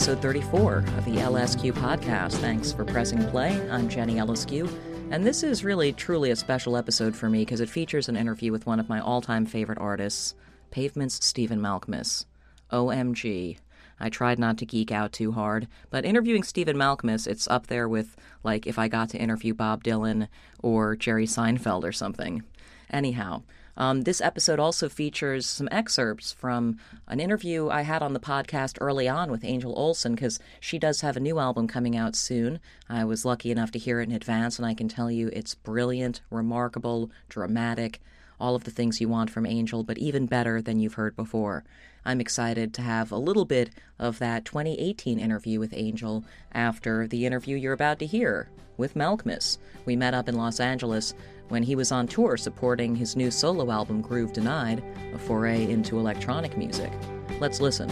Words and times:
Episode 0.00 0.22
34 0.22 0.76
of 0.78 1.04
the 1.04 1.16
LSQ 1.16 1.72
podcast. 1.72 2.36
Thanks 2.36 2.72
for 2.72 2.86
pressing 2.86 3.22
play. 3.28 3.60
I'm 3.68 3.86
Jenny 3.86 4.14
Eliscu, 4.14 4.66
and 5.10 5.26
this 5.26 5.42
is 5.42 5.62
really 5.62 5.92
truly 5.92 6.30
a 6.30 6.36
special 6.36 6.78
episode 6.78 7.14
for 7.14 7.28
me 7.28 7.40
because 7.40 7.60
it 7.60 7.68
features 7.68 8.08
an 8.08 8.16
interview 8.16 8.50
with 8.50 8.64
one 8.64 8.80
of 8.80 8.88
my 8.88 8.98
all 8.98 9.20
time 9.20 9.44
favorite 9.44 9.76
artists, 9.76 10.34
Pavement's 10.70 11.22
Stephen 11.22 11.60
Malkmus. 11.60 12.24
OMG. 12.72 13.58
I 14.00 14.08
tried 14.08 14.38
not 14.38 14.56
to 14.56 14.64
geek 14.64 14.90
out 14.90 15.12
too 15.12 15.32
hard, 15.32 15.68
but 15.90 16.06
interviewing 16.06 16.44
Stephen 16.44 16.78
Malkmus, 16.78 17.26
it's 17.26 17.46
up 17.48 17.66
there 17.66 17.86
with, 17.86 18.16
like, 18.42 18.66
if 18.66 18.78
I 18.78 18.88
got 18.88 19.10
to 19.10 19.18
interview 19.18 19.52
Bob 19.52 19.84
Dylan 19.84 20.28
or 20.60 20.96
Jerry 20.96 21.26
Seinfeld 21.26 21.84
or 21.84 21.92
something. 21.92 22.42
Anyhow, 22.90 23.42
um, 23.80 24.02
this 24.02 24.20
episode 24.20 24.60
also 24.60 24.90
features 24.90 25.46
some 25.46 25.66
excerpts 25.72 26.34
from 26.34 26.76
an 27.08 27.18
interview 27.18 27.70
I 27.70 27.80
had 27.80 28.02
on 28.02 28.12
the 28.12 28.20
podcast 28.20 28.76
early 28.78 29.08
on 29.08 29.30
with 29.30 29.42
Angel 29.42 29.72
Olsen 29.74 30.14
because 30.14 30.38
she 30.60 30.78
does 30.78 31.00
have 31.00 31.16
a 31.16 31.20
new 31.20 31.38
album 31.38 31.66
coming 31.66 31.96
out 31.96 32.14
soon. 32.14 32.60
I 32.90 33.06
was 33.06 33.24
lucky 33.24 33.50
enough 33.50 33.70
to 33.70 33.78
hear 33.78 34.02
it 34.02 34.08
in 34.10 34.14
advance, 34.14 34.58
and 34.58 34.66
I 34.66 34.74
can 34.74 34.88
tell 34.88 35.10
you 35.10 35.30
it's 35.32 35.54
brilliant, 35.54 36.20
remarkable, 36.28 37.10
dramatic, 37.30 38.02
all 38.38 38.54
of 38.54 38.64
the 38.64 38.70
things 38.70 39.00
you 39.00 39.08
want 39.08 39.30
from 39.30 39.46
Angel, 39.46 39.82
but 39.82 39.96
even 39.96 40.26
better 40.26 40.60
than 40.60 40.78
you've 40.78 40.94
heard 40.94 41.16
before. 41.16 41.64
I'm 42.04 42.20
excited 42.20 42.74
to 42.74 42.82
have 42.82 43.10
a 43.10 43.16
little 43.16 43.46
bit 43.46 43.70
of 43.98 44.18
that 44.18 44.44
2018 44.44 45.18
interview 45.18 45.58
with 45.58 45.72
Angel 45.74 46.22
after 46.52 47.08
the 47.08 47.24
interview 47.24 47.56
you're 47.56 47.72
about 47.72 47.98
to 48.00 48.06
hear 48.06 48.50
with 48.76 48.94
Malkmus. 48.94 49.56
We 49.86 49.96
met 49.96 50.12
up 50.12 50.28
in 50.28 50.36
Los 50.36 50.60
Angeles 50.60 51.14
when 51.50 51.62
he 51.62 51.76
was 51.76 51.92
on 51.92 52.06
tour 52.06 52.36
supporting 52.36 52.96
his 52.96 53.16
new 53.16 53.30
solo 53.30 53.70
album 53.70 54.00
Groove 54.00 54.32
Denied, 54.32 54.82
a 55.12 55.18
foray 55.18 55.70
into 55.70 55.98
electronic 55.98 56.56
music. 56.56 56.92
Let's 57.40 57.60
listen. 57.60 57.90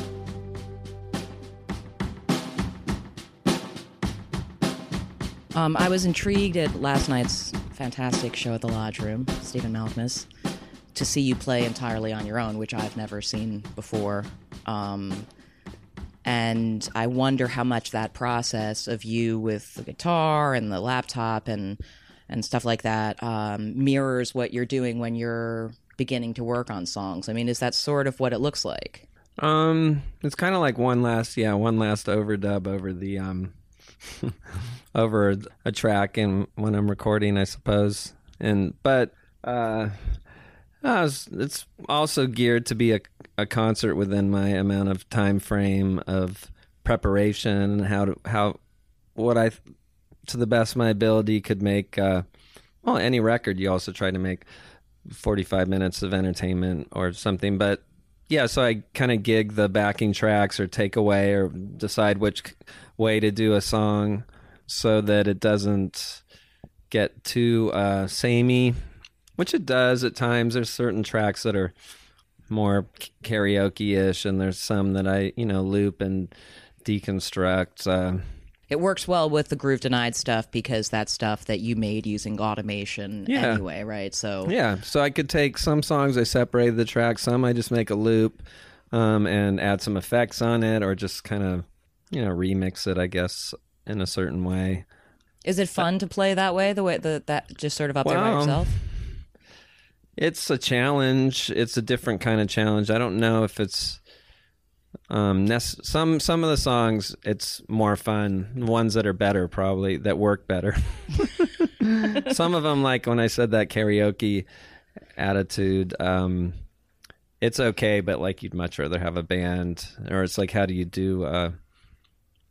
Um, 5.54 5.76
I 5.76 5.88
was 5.88 6.04
intrigued 6.04 6.56
at 6.56 6.80
last 6.80 7.08
night's 7.08 7.52
fantastic 7.72 8.36
show 8.36 8.54
at 8.54 8.60
the 8.60 8.68
Lodge 8.68 9.00
Room, 9.00 9.26
Stephen 9.42 9.72
Malkmus, 9.72 10.26
to 10.94 11.04
see 11.04 11.20
you 11.20 11.34
play 11.34 11.64
entirely 11.64 12.12
on 12.12 12.26
your 12.26 12.38
own, 12.38 12.58
which 12.58 12.72
I've 12.72 12.96
never 12.96 13.20
seen 13.20 13.64
before. 13.74 14.24
Um, 14.66 15.26
and 16.24 16.88
I 16.94 17.08
wonder 17.08 17.48
how 17.48 17.64
much 17.64 17.90
that 17.90 18.14
process 18.14 18.86
of 18.86 19.02
you 19.02 19.38
with 19.40 19.74
the 19.74 19.82
guitar 19.82 20.54
and 20.54 20.70
the 20.70 20.80
laptop 20.80 21.48
and 21.48 21.78
and 22.28 22.44
stuff 22.44 22.64
like 22.64 22.82
that 22.82 23.22
um, 23.22 23.82
mirrors 23.82 24.34
what 24.34 24.52
you're 24.52 24.66
doing 24.66 24.98
when 24.98 25.14
you're 25.14 25.72
beginning 25.96 26.34
to 26.34 26.44
work 26.44 26.70
on 26.70 26.86
songs. 26.86 27.28
I 27.28 27.32
mean, 27.32 27.48
is 27.48 27.58
that 27.58 27.74
sort 27.74 28.06
of 28.06 28.20
what 28.20 28.32
it 28.32 28.38
looks 28.38 28.64
like? 28.64 29.08
Um, 29.40 30.02
it's 30.22 30.34
kind 30.34 30.54
of 30.54 30.60
like 30.60 30.78
one 30.78 31.02
last, 31.02 31.36
yeah, 31.36 31.52
one 31.54 31.78
last 31.78 32.06
overdub 32.06 32.66
over 32.66 32.92
the 32.92 33.18
um, 33.18 33.52
over 34.94 35.36
a 35.64 35.72
track, 35.72 36.16
and 36.16 36.46
when 36.54 36.74
I'm 36.74 36.90
recording, 36.90 37.36
I 37.36 37.44
suppose. 37.44 38.14
And 38.40 38.74
but 38.82 39.12
uh, 39.44 39.90
uh, 40.82 41.10
it's, 41.32 41.66
also 41.88 42.26
geared 42.26 42.66
to 42.66 42.74
be 42.74 42.92
a 42.92 43.00
a 43.36 43.46
concert 43.46 43.94
within 43.94 44.30
my 44.30 44.48
amount 44.48 44.88
of 44.88 45.08
time 45.10 45.38
frame 45.38 46.02
of 46.06 46.50
preparation 46.82 47.56
and 47.56 47.86
how 47.86 48.06
to 48.06 48.16
how 48.24 48.58
what 49.14 49.38
I 49.38 49.50
to 50.28 50.36
the 50.36 50.46
best 50.46 50.72
of 50.72 50.78
my 50.78 50.88
ability 50.88 51.40
could 51.40 51.62
make 51.62 51.98
uh, 51.98 52.22
well 52.82 52.96
any 52.96 53.20
record. 53.20 53.58
You 53.58 53.70
also 53.70 53.92
try 53.92 54.10
to 54.10 54.18
make 54.18 54.44
45 55.12 55.68
minutes 55.68 56.02
of 56.02 56.12
entertainment 56.12 56.88
or 56.92 57.14
something 57.14 57.56
but 57.56 57.82
yeah 58.28 58.44
so 58.44 58.62
i 58.62 58.82
kind 58.92 59.10
of 59.10 59.22
gig 59.22 59.54
the 59.54 59.66
backing 59.66 60.12
tracks 60.12 60.60
or 60.60 60.66
take 60.66 60.96
away 60.96 61.32
or 61.32 61.48
decide 61.48 62.18
which 62.18 62.42
way 62.98 63.18
to 63.18 63.30
do 63.30 63.54
a 63.54 63.60
song 63.62 64.22
so 64.66 65.00
that 65.00 65.26
it 65.26 65.40
doesn't 65.40 66.22
get 66.90 67.24
too 67.24 67.70
uh, 67.72 68.06
samey 68.06 68.74
which 69.38 69.54
it 69.54 69.64
does 69.64 70.02
at 70.02 70.16
times. 70.16 70.54
There's 70.54 70.68
certain 70.68 71.04
tracks 71.04 71.44
that 71.44 71.54
are 71.54 71.72
more 72.48 72.88
karaoke-ish 73.22 74.24
and 74.24 74.40
there's 74.40 74.58
some 74.58 74.94
that 74.94 75.06
i 75.06 75.34
you 75.36 75.44
know 75.44 75.60
loop 75.60 76.00
and 76.00 76.34
deconstruct 76.82 77.86
uh, 77.86 78.18
It 78.68 78.80
works 78.80 79.08
well 79.08 79.30
with 79.30 79.48
the 79.48 79.56
Groove 79.56 79.80
Denied 79.80 80.14
stuff 80.14 80.50
because 80.50 80.90
that's 80.90 81.10
stuff 81.12 81.46
that 81.46 81.60
you 81.60 81.74
made 81.74 82.06
using 82.06 82.38
automation 82.40 83.24
Yeah. 83.26 83.52
anyway, 83.54 83.82
right? 83.82 84.14
So 84.14 84.46
Yeah, 84.48 84.80
so 84.82 85.00
I 85.00 85.08
could 85.10 85.28
take 85.30 85.56
some 85.56 85.82
songs, 85.82 86.18
I 86.18 86.24
separated 86.24 86.76
the 86.76 86.84
track. 86.84 87.18
Some 87.18 87.44
I 87.44 87.52
just 87.54 87.70
make 87.70 87.88
a 87.90 87.94
loop 87.94 88.42
um, 88.92 89.26
and 89.26 89.58
add 89.60 89.80
some 89.80 89.96
effects 89.96 90.42
on 90.42 90.62
it, 90.62 90.82
or 90.82 90.94
just 90.94 91.24
kind 91.24 91.42
of, 91.42 91.64
you 92.10 92.22
know, 92.24 92.30
remix 92.30 92.86
it, 92.86 92.98
I 92.98 93.06
guess, 93.06 93.54
in 93.86 94.00
a 94.02 94.06
certain 94.06 94.44
way. 94.44 94.84
is 95.44 95.58
it 95.58 95.68
fun 95.68 95.98
to 96.00 96.06
play 96.06 96.34
that 96.34 96.54
way? 96.54 96.72
The 96.74 96.82
way 96.82 96.98
the, 96.98 97.22
that 97.26 97.56
just 97.56 97.76
sort 97.76 97.88
of 97.90 97.96
up 97.96 98.06
there 98.06 98.16
by 98.18 98.30
Well, 98.30 98.40
yourself? 98.40 98.68
It's 100.16 100.50
a 100.50 100.58
challenge. 100.58 101.50
It's 101.54 101.76
a 101.76 101.82
different 101.82 102.20
kind 102.20 102.40
of 102.40 102.48
challenge. 102.48 102.90
I 102.90 102.98
don't 102.98 103.18
know 103.18 103.44
if 103.44 103.60
it's 103.60 104.00
um 105.10 105.46
some 105.60 106.20
some 106.20 106.44
of 106.44 106.50
the 106.50 106.56
songs 106.56 107.14
it's 107.24 107.62
more 107.68 107.96
fun. 107.96 108.66
Ones 108.66 108.94
that 108.94 109.06
are 109.06 109.12
better 109.12 109.48
probably 109.48 109.96
that 109.98 110.18
work 110.18 110.46
better. 110.46 110.76
Some 112.32 112.54
of 112.54 112.62
them 112.62 112.82
like 112.82 113.06
when 113.06 113.18
i 113.18 113.28
said 113.28 113.52
that 113.52 113.70
karaoke 113.70 114.44
attitude 115.16 115.94
um 116.00 116.52
it's 117.40 117.60
okay 117.60 118.00
but 118.00 118.20
like 118.20 118.42
you'd 118.42 118.52
much 118.52 118.78
rather 118.78 118.98
have 118.98 119.16
a 119.16 119.22
band 119.22 119.88
or 120.10 120.22
it's 120.22 120.36
like 120.36 120.50
how 120.50 120.66
do 120.66 120.74
you 120.74 120.84
do 120.84 121.24
uh 121.24 121.50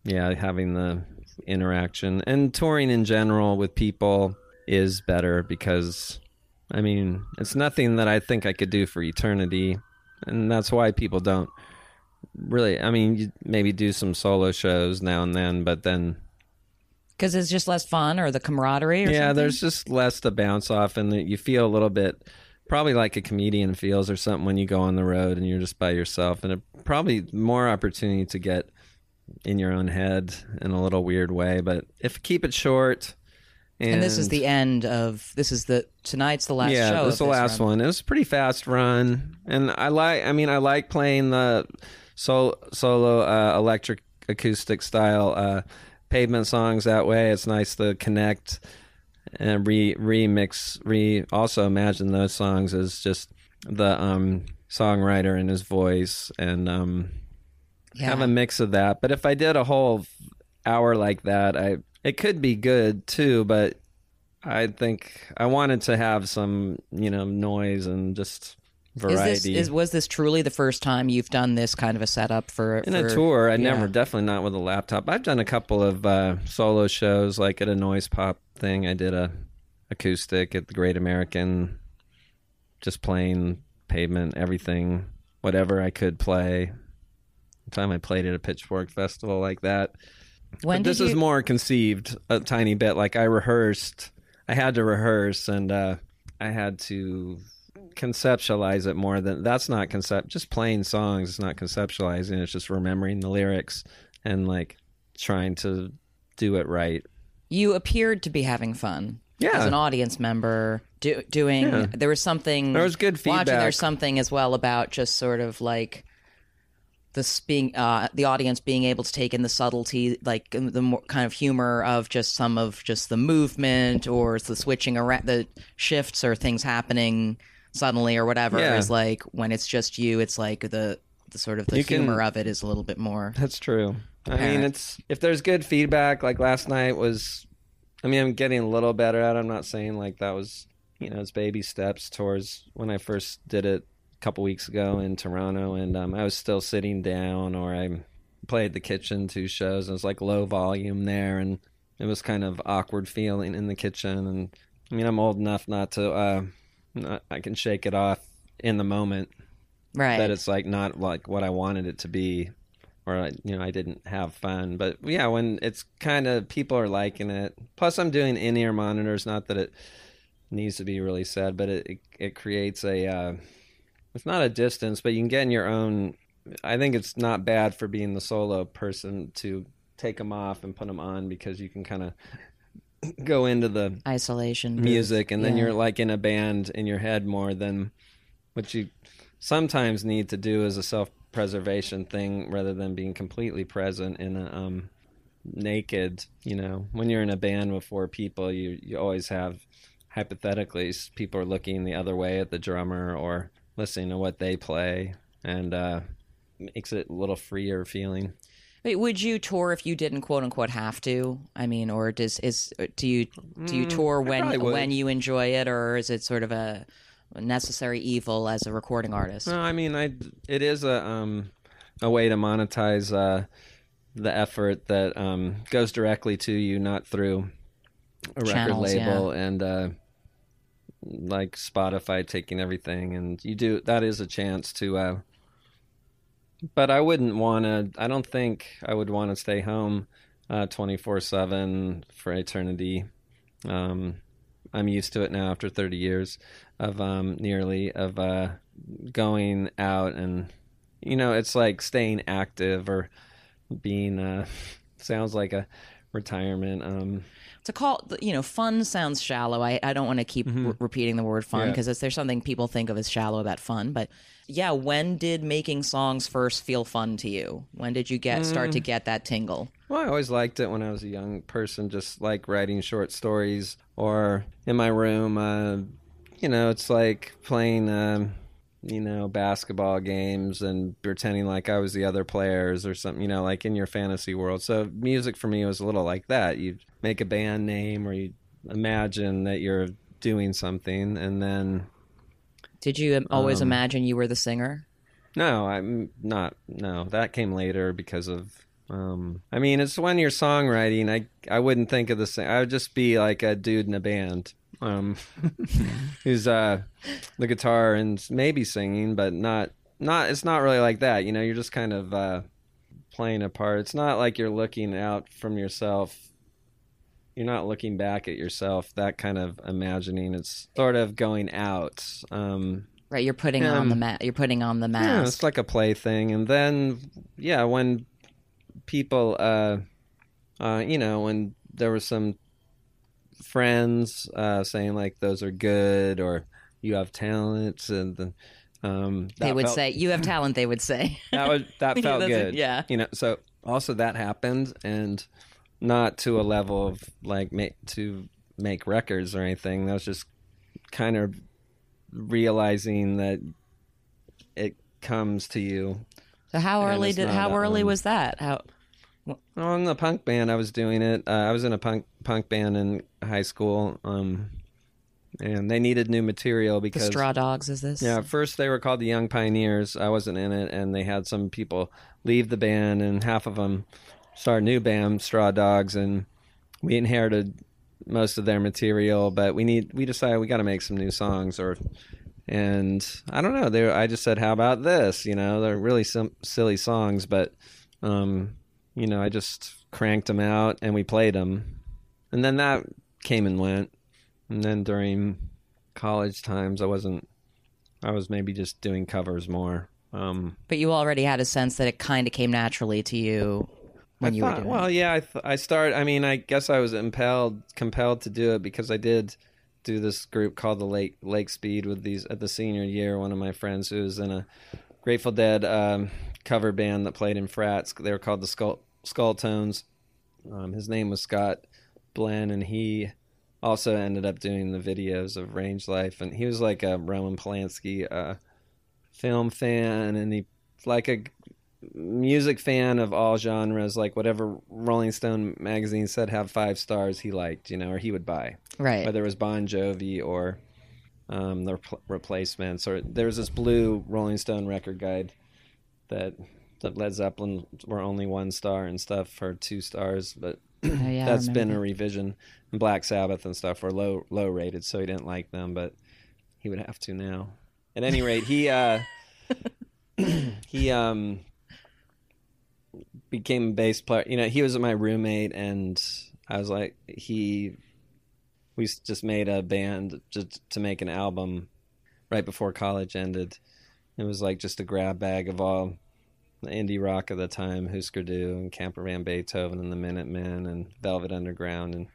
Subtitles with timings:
[0.06, 1.03] yeah having the
[1.45, 2.21] interaction.
[2.25, 4.35] And touring in general with people
[4.67, 6.19] is better because
[6.71, 9.77] i mean it's nothing that i think i could do for eternity.
[10.25, 11.50] And that's why people don't
[12.37, 16.15] really i mean you maybe do some solo shows now and then but then
[17.17, 19.35] Because it's just less fun or the camaraderie or yeah something?
[19.35, 22.21] there's just less to bounce off and you feel a little bit
[22.69, 25.59] probably like a comedian feels or something when you go on the road and you're
[25.59, 28.69] just by yourself and it, probably more opportunity to get
[29.45, 31.59] in your own head in a little weird way.
[31.61, 33.13] But if keep it short.
[33.79, 37.05] And, And this is the end of this is the tonight's the last yeah, show.
[37.05, 37.69] this is the last run.
[37.69, 37.81] one.
[37.81, 40.23] It was a pretty fast run, and I like.
[40.25, 41.65] I mean, I like playing the
[42.17, 45.61] sol- solo uh, electric acoustic style uh,
[46.09, 47.31] pavement songs that way.
[47.31, 48.59] It's nice to connect
[49.39, 50.79] and re remix.
[50.83, 53.31] Re also imagine those songs as just
[53.65, 57.11] the um, songwriter and his voice, and um,
[57.93, 58.07] Yeah.
[58.07, 58.99] have a mix of that.
[59.01, 60.05] But if I did a whole
[60.65, 63.45] hour like that, I it could be good too.
[63.45, 63.79] But
[64.43, 68.56] I think I wanted to have some, you know, noise and just
[69.03, 72.07] Is this is was this truly the first time you've done this kind of a
[72.07, 73.57] setup for in for, a tour, I yeah.
[73.57, 75.09] never, definitely not with a laptop.
[75.09, 78.88] I've done a couple of uh, solo shows, like at a noise pop thing.
[78.88, 79.31] I did a
[79.89, 81.79] acoustic at the Great American,
[82.81, 85.05] just playing pavement, everything,
[85.41, 86.71] whatever I could play.
[87.65, 89.95] The time I played at a Pitchfork festival like that.
[90.63, 92.95] When but this you, is more conceived a tiny bit.
[92.95, 94.11] Like I rehearsed,
[94.47, 95.95] I had to rehearse, and uh,
[96.39, 97.39] I had to
[97.97, 100.29] conceptualize it more than that's not concept.
[100.29, 102.39] Just playing songs is not conceptualizing.
[102.41, 103.83] It's just remembering the lyrics
[104.23, 104.77] and like
[105.17, 105.91] trying to
[106.38, 107.05] do it right.
[107.49, 109.19] you appeared to be having fun.
[109.39, 109.51] Yeah.
[109.53, 111.85] As an audience member, do, doing Yeah.
[111.91, 113.59] there was something There was good Watching, feedback.
[113.59, 116.03] there's something as well about just sort of like
[117.13, 120.81] this being uh, the audience being able to take in the subtlety, like um, the
[120.81, 125.25] more kind of humor of just some of just the movement or the switching around,
[125.25, 127.38] the shifts or things happening
[127.73, 128.59] suddenly or whatever.
[128.59, 128.77] Yeah.
[128.77, 130.99] Is like when it's just you, it's like the
[131.29, 133.33] the sort of the You can- humor of it is a little bit more.
[133.37, 133.95] That's true.
[134.29, 136.21] I mean, it's if there's good feedback.
[136.23, 137.47] Like last night was,
[138.03, 139.35] I mean, I'm getting a little better at.
[139.35, 139.39] it.
[139.39, 140.67] I'm not saying like that was,
[140.99, 144.99] you know, it's baby steps towards when I first did it a couple weeks ago
[144.99, 148.01] in Toronto, and um, I was still sitting down, or I
[148.47, 149.87] played the kitchen two shows.
[149.87, 151.59] And it was like low volume there, and
[151.97, 154.27] it was kind of awkward feeling in the kitchen.
[154.27, 154.49] And
[154.91, 156.11] I mean, I'm old enough not to.
[156.11, 156.41] uh
[157.29, 158.19] I can shake it off
[158.59, 159.29] in the moment
[159.95, 160.17] Right.
[160.17, 162.49] that it's like not like what I wanted it to be,
[163.05, 164.77] or I- you know I didn't have fun.
[164.77, 167.55] But yeah, when it's kind of people are liking it.
[167.75, 169.25] Plus, I'm doing in ear monitors.
[169.25, 169.71] Not that it
[170.51, 173.07] needs to be really said, but it it, it creates a.
[173.07, 173.33] Uh,
[174.15, 176.15] it's not a distance, but you can get in your own.
[176.63, 179.65] I think it's not bad for being the solo person to
[179.97, 182.13] take them off and put them on because you can kind of
[183.23, 184.81] go into the Isolation.
[184.81, 185.65] music and then Yeah.
[185.65, 187.91] you're like in a band in your head more than
[188.53, 188.89] what you
[189.39, 194.51] sometimes need to do as a self-preservation thing rather than being completely present in a
[194.55, 194.89] um
[195.45, 199.59] naked you know when you're in a band with four people you you always have
[200.09, 204.57] hypothetically people are looking the other way at the drummer or listening to what they
[204.57, 205.13] play
[205.44, 206.01] and uh
[206.59, 208.33] makes it a little freer feeling
[208.95, 211.39] would you tour if you didn't quote unquote have to?
[211.55, 213.27] I mean, or does is do you
[213.65, 216.85] do you tour Mm, when when you enjoy it, or is it sort of a
[217.35, 219.47] necessary evil as a recording artist?
[219.47, 220.13] No, I mean, I
[220.47, 221.51] it is a um
[222.01, 223.45] a way to monetize uh
[224.15, 227.49] the effort that um goes directly to you, not through
[228.35, 229.89] a record Channels, label and uh
[231.03, 234.97] like Spotify taking everything, and you do that is a chance to.
[234.97, 235.17] uh
[236.74, 237.89] But I wouldn't want to.
[237.98, 240.07] I don't think I would want to stay home
[240.69, 243.06] twenty four seven for eternity.
[243.65, 244.21] Um,
[244.73, 246.37] I'm used to it now after 30 years
[246.80, 248.49] of um, nearly of uh,
[249.11, 250.52] going out and
[251.02, 253.09] you know it's like staying active or
[253.81, 254.45] being uh,
[254.97, 255.68] sounds like a
[256.11, 256.83] retirement.
[256.83, 257.26] Um,
[257.68, 261.16] to call you know fun sounds shallow i, I don't want to keep re- repeating
[261.16, 261.71] the word fun Yeah.
[261.71, 264.09] because there's something people think of as shallow about fun but
[264.47, 268.71] yeah when did making songs first feel fun to you when did you get start
[268.74, 271.90] to get that tingle Well, I always liked it when I was a young person,
[271.90, 275.38] just like writing short stories or in my room.
[275.38, 275.78] Uh,
[276.40, 278.33] you know, it's like playing, um,
[278.83, 283.28] you know, basketball games and pretending like I was the other players or something, you
[283.28, 284.62] know, like in your fantasy world.
[284.62, 286.57] So music for me was a little like that.
[286.57, 288.33] You make a band name or you
[288.69, 289.87] imagine that you're
[290.19, 291.85] doing something and then
[292.81, 294.87] did you always Um, imagine you were the singer
[295.35, 296.56] No, I'm not.
[296.68, 298.66] No, that came later because of.
[298.89, 301.09] Um, I mean, it's when you're songwriting.
[301.11, 302.47] I I wouldn't think of the same.
[302.49, 305.16] I would just be like a dude in a band, um,
[306.23, 306.81] who's uh,
[307.37, 310.30] the guitar and maybe singing, but not not.
[310.31, 311.23] It's not really like that.
[311.25, 312.42] You know, you're just kind of uh,
[313.13, 313.80] playing a part.
[313.81, 316.18] It's not like you're looking out from yourself.
[317.37, 318.91] You're not looking back at yourself.
[318.95, 320.33] That kind of imagining.
[320.33, 322.03] It's sort of going out.
[322.31, 324.91] Um, right you're putting on Um, the ma- you're putting on the yeah,
[325.21, 326.31] mask it's like a play thing.
[326.31, 326.99] And then,
[327.37, 328.07] yeah, when
[328.87, 329.77] people, uh,
[330.59, 332.39] uh, you know, when there were some
[333.44, 336.45] friends uh, saying like those are good or
[336.81, 338.33] you have talents, and then
[338.83, 341.19] um, They would felt- say, "You have talent." They would say.
[341.31, 342.56] that was that felt good.
[342.56, 342.83] yeah.
[342.89, 343.07] you know.
[343.13, 345.25] So also that happened, and
[345.79, 349.85] not to a level of like ma- to make records or anything.
[349.85, 350.25] That was just
[350.91, 351.35] kind of
[352.11, 353.39] realizing that
[354.55, 356.05] it comes to you.
[356.51, 357.29] So how early did?
[357.29, 358.39] How early um, was that?
[358.39, 358.61] How?
[359.25, 361.23] Well, in the punk band, I was doing it.
[361.27, 364.49] Uh, I was in a punk punk band in high school, um,
[365.41, 368.01] and they needed new material because The because Straw Dogs is this?
[368.01, 369.97] Yeah, first they were called the Young Pioneers.
[369.97, 371.91] I wasn't in it, and they had some people
[372.23, 373.85] leave the band, and half of them
[374.45, 376.25] a new band, Straw Dogs, and
[376.81, 377.59] we inherited
[378.06, 379.31] most of their material.
[379.31, 381.77] But we need, we decided we got to make some new songs, or
[382.47, 383.69] and I don't know.
[383.69, 385.25] They, I just said, how about this?
[385.25, 387.53] You know, they're really sim- silly songs, but
[388.01, 388.56] um,
[388.95, 391.81] you know, I just cranked them out, and we played them,
[392.31, 392.83] and then that
[393.23, 393.91] came and went,
[394.49, 395.37] and then during
[395.94, 397.27] college times, I wasn't.
[398.03, 399.89] I was maybe just doing covers more.
[400.13, 403.67] Um, But you already had a sense that it kind of came naturally to you
[404.19, 404.69] when I you thought, were doing.
[404.69, 404.94] well, it.
[404.94, 405.94] yeah, I, th- I start.
[405.94, 409.36] I mean, I guess I was impelled, compelled to do it because I did
[409.83, 413.18] do this group called the Lake Lake Speed with these at the senior year.
[413.18, 414.45] One of my friends who was in a
[415.02, 416.09] Grateful Dead um,
[416.44, 417.94] cover band that played in frats.
[417.94, 419.86] They were called the Skull Skull Tones.
[420.52, 421.59] Um, his name was Scott
[422.14, 423.12] Blen, and he
[423.62, 426.21] also ended up doing the videos of Range Life.
[426.21, 428.36] And he was like a Roman Polanski uh,
[429.12, 430.45] film fan, and he
[430.86, 431.24] like a
[431.93, 433.97] music fan of all genres.
[433.97, 438.11] Like whatever Rolling Stone magazine said have five stars, he liked, you know, or he
[438.11, 439.05] would buy right.
[439.05, 440.57] whether it was Bon Jovi or
[441.29, 445.33] um, the Repl- Replacements, or there was this blue Rolling Stone record guide
[446.09, 446.33] that
[446.81, 451.25] that Led Zeppelin were only one star and stuff for two stars, but Oh, yeah,
[451.25, 452.35] that's been a revision.
[452.71, 455.93] And Black Sabbath and stuff were low low rated, so he didn't like them, but
[456.59, 457.49] he would have to now.
[457.95, 458.99] At any rate, he uh,
[460.67, 461.39] he um
[463.29, 464.23] became a bass player.
[464.27, 466.01] You know, he was my roommate, and
[466.47, 467.77] I was like, he.
[468.75, 471.69] We just made a band just to make an album
[472.29, 473.57] right before college ended.
[474.17, 475.93] It was like just a grab bag of all
[476.61, 480.67] the indie rock of the time, Husker Du and Camper Van Beethoven and the Minutemen
[480.67, 482.07] and Velvet Underground and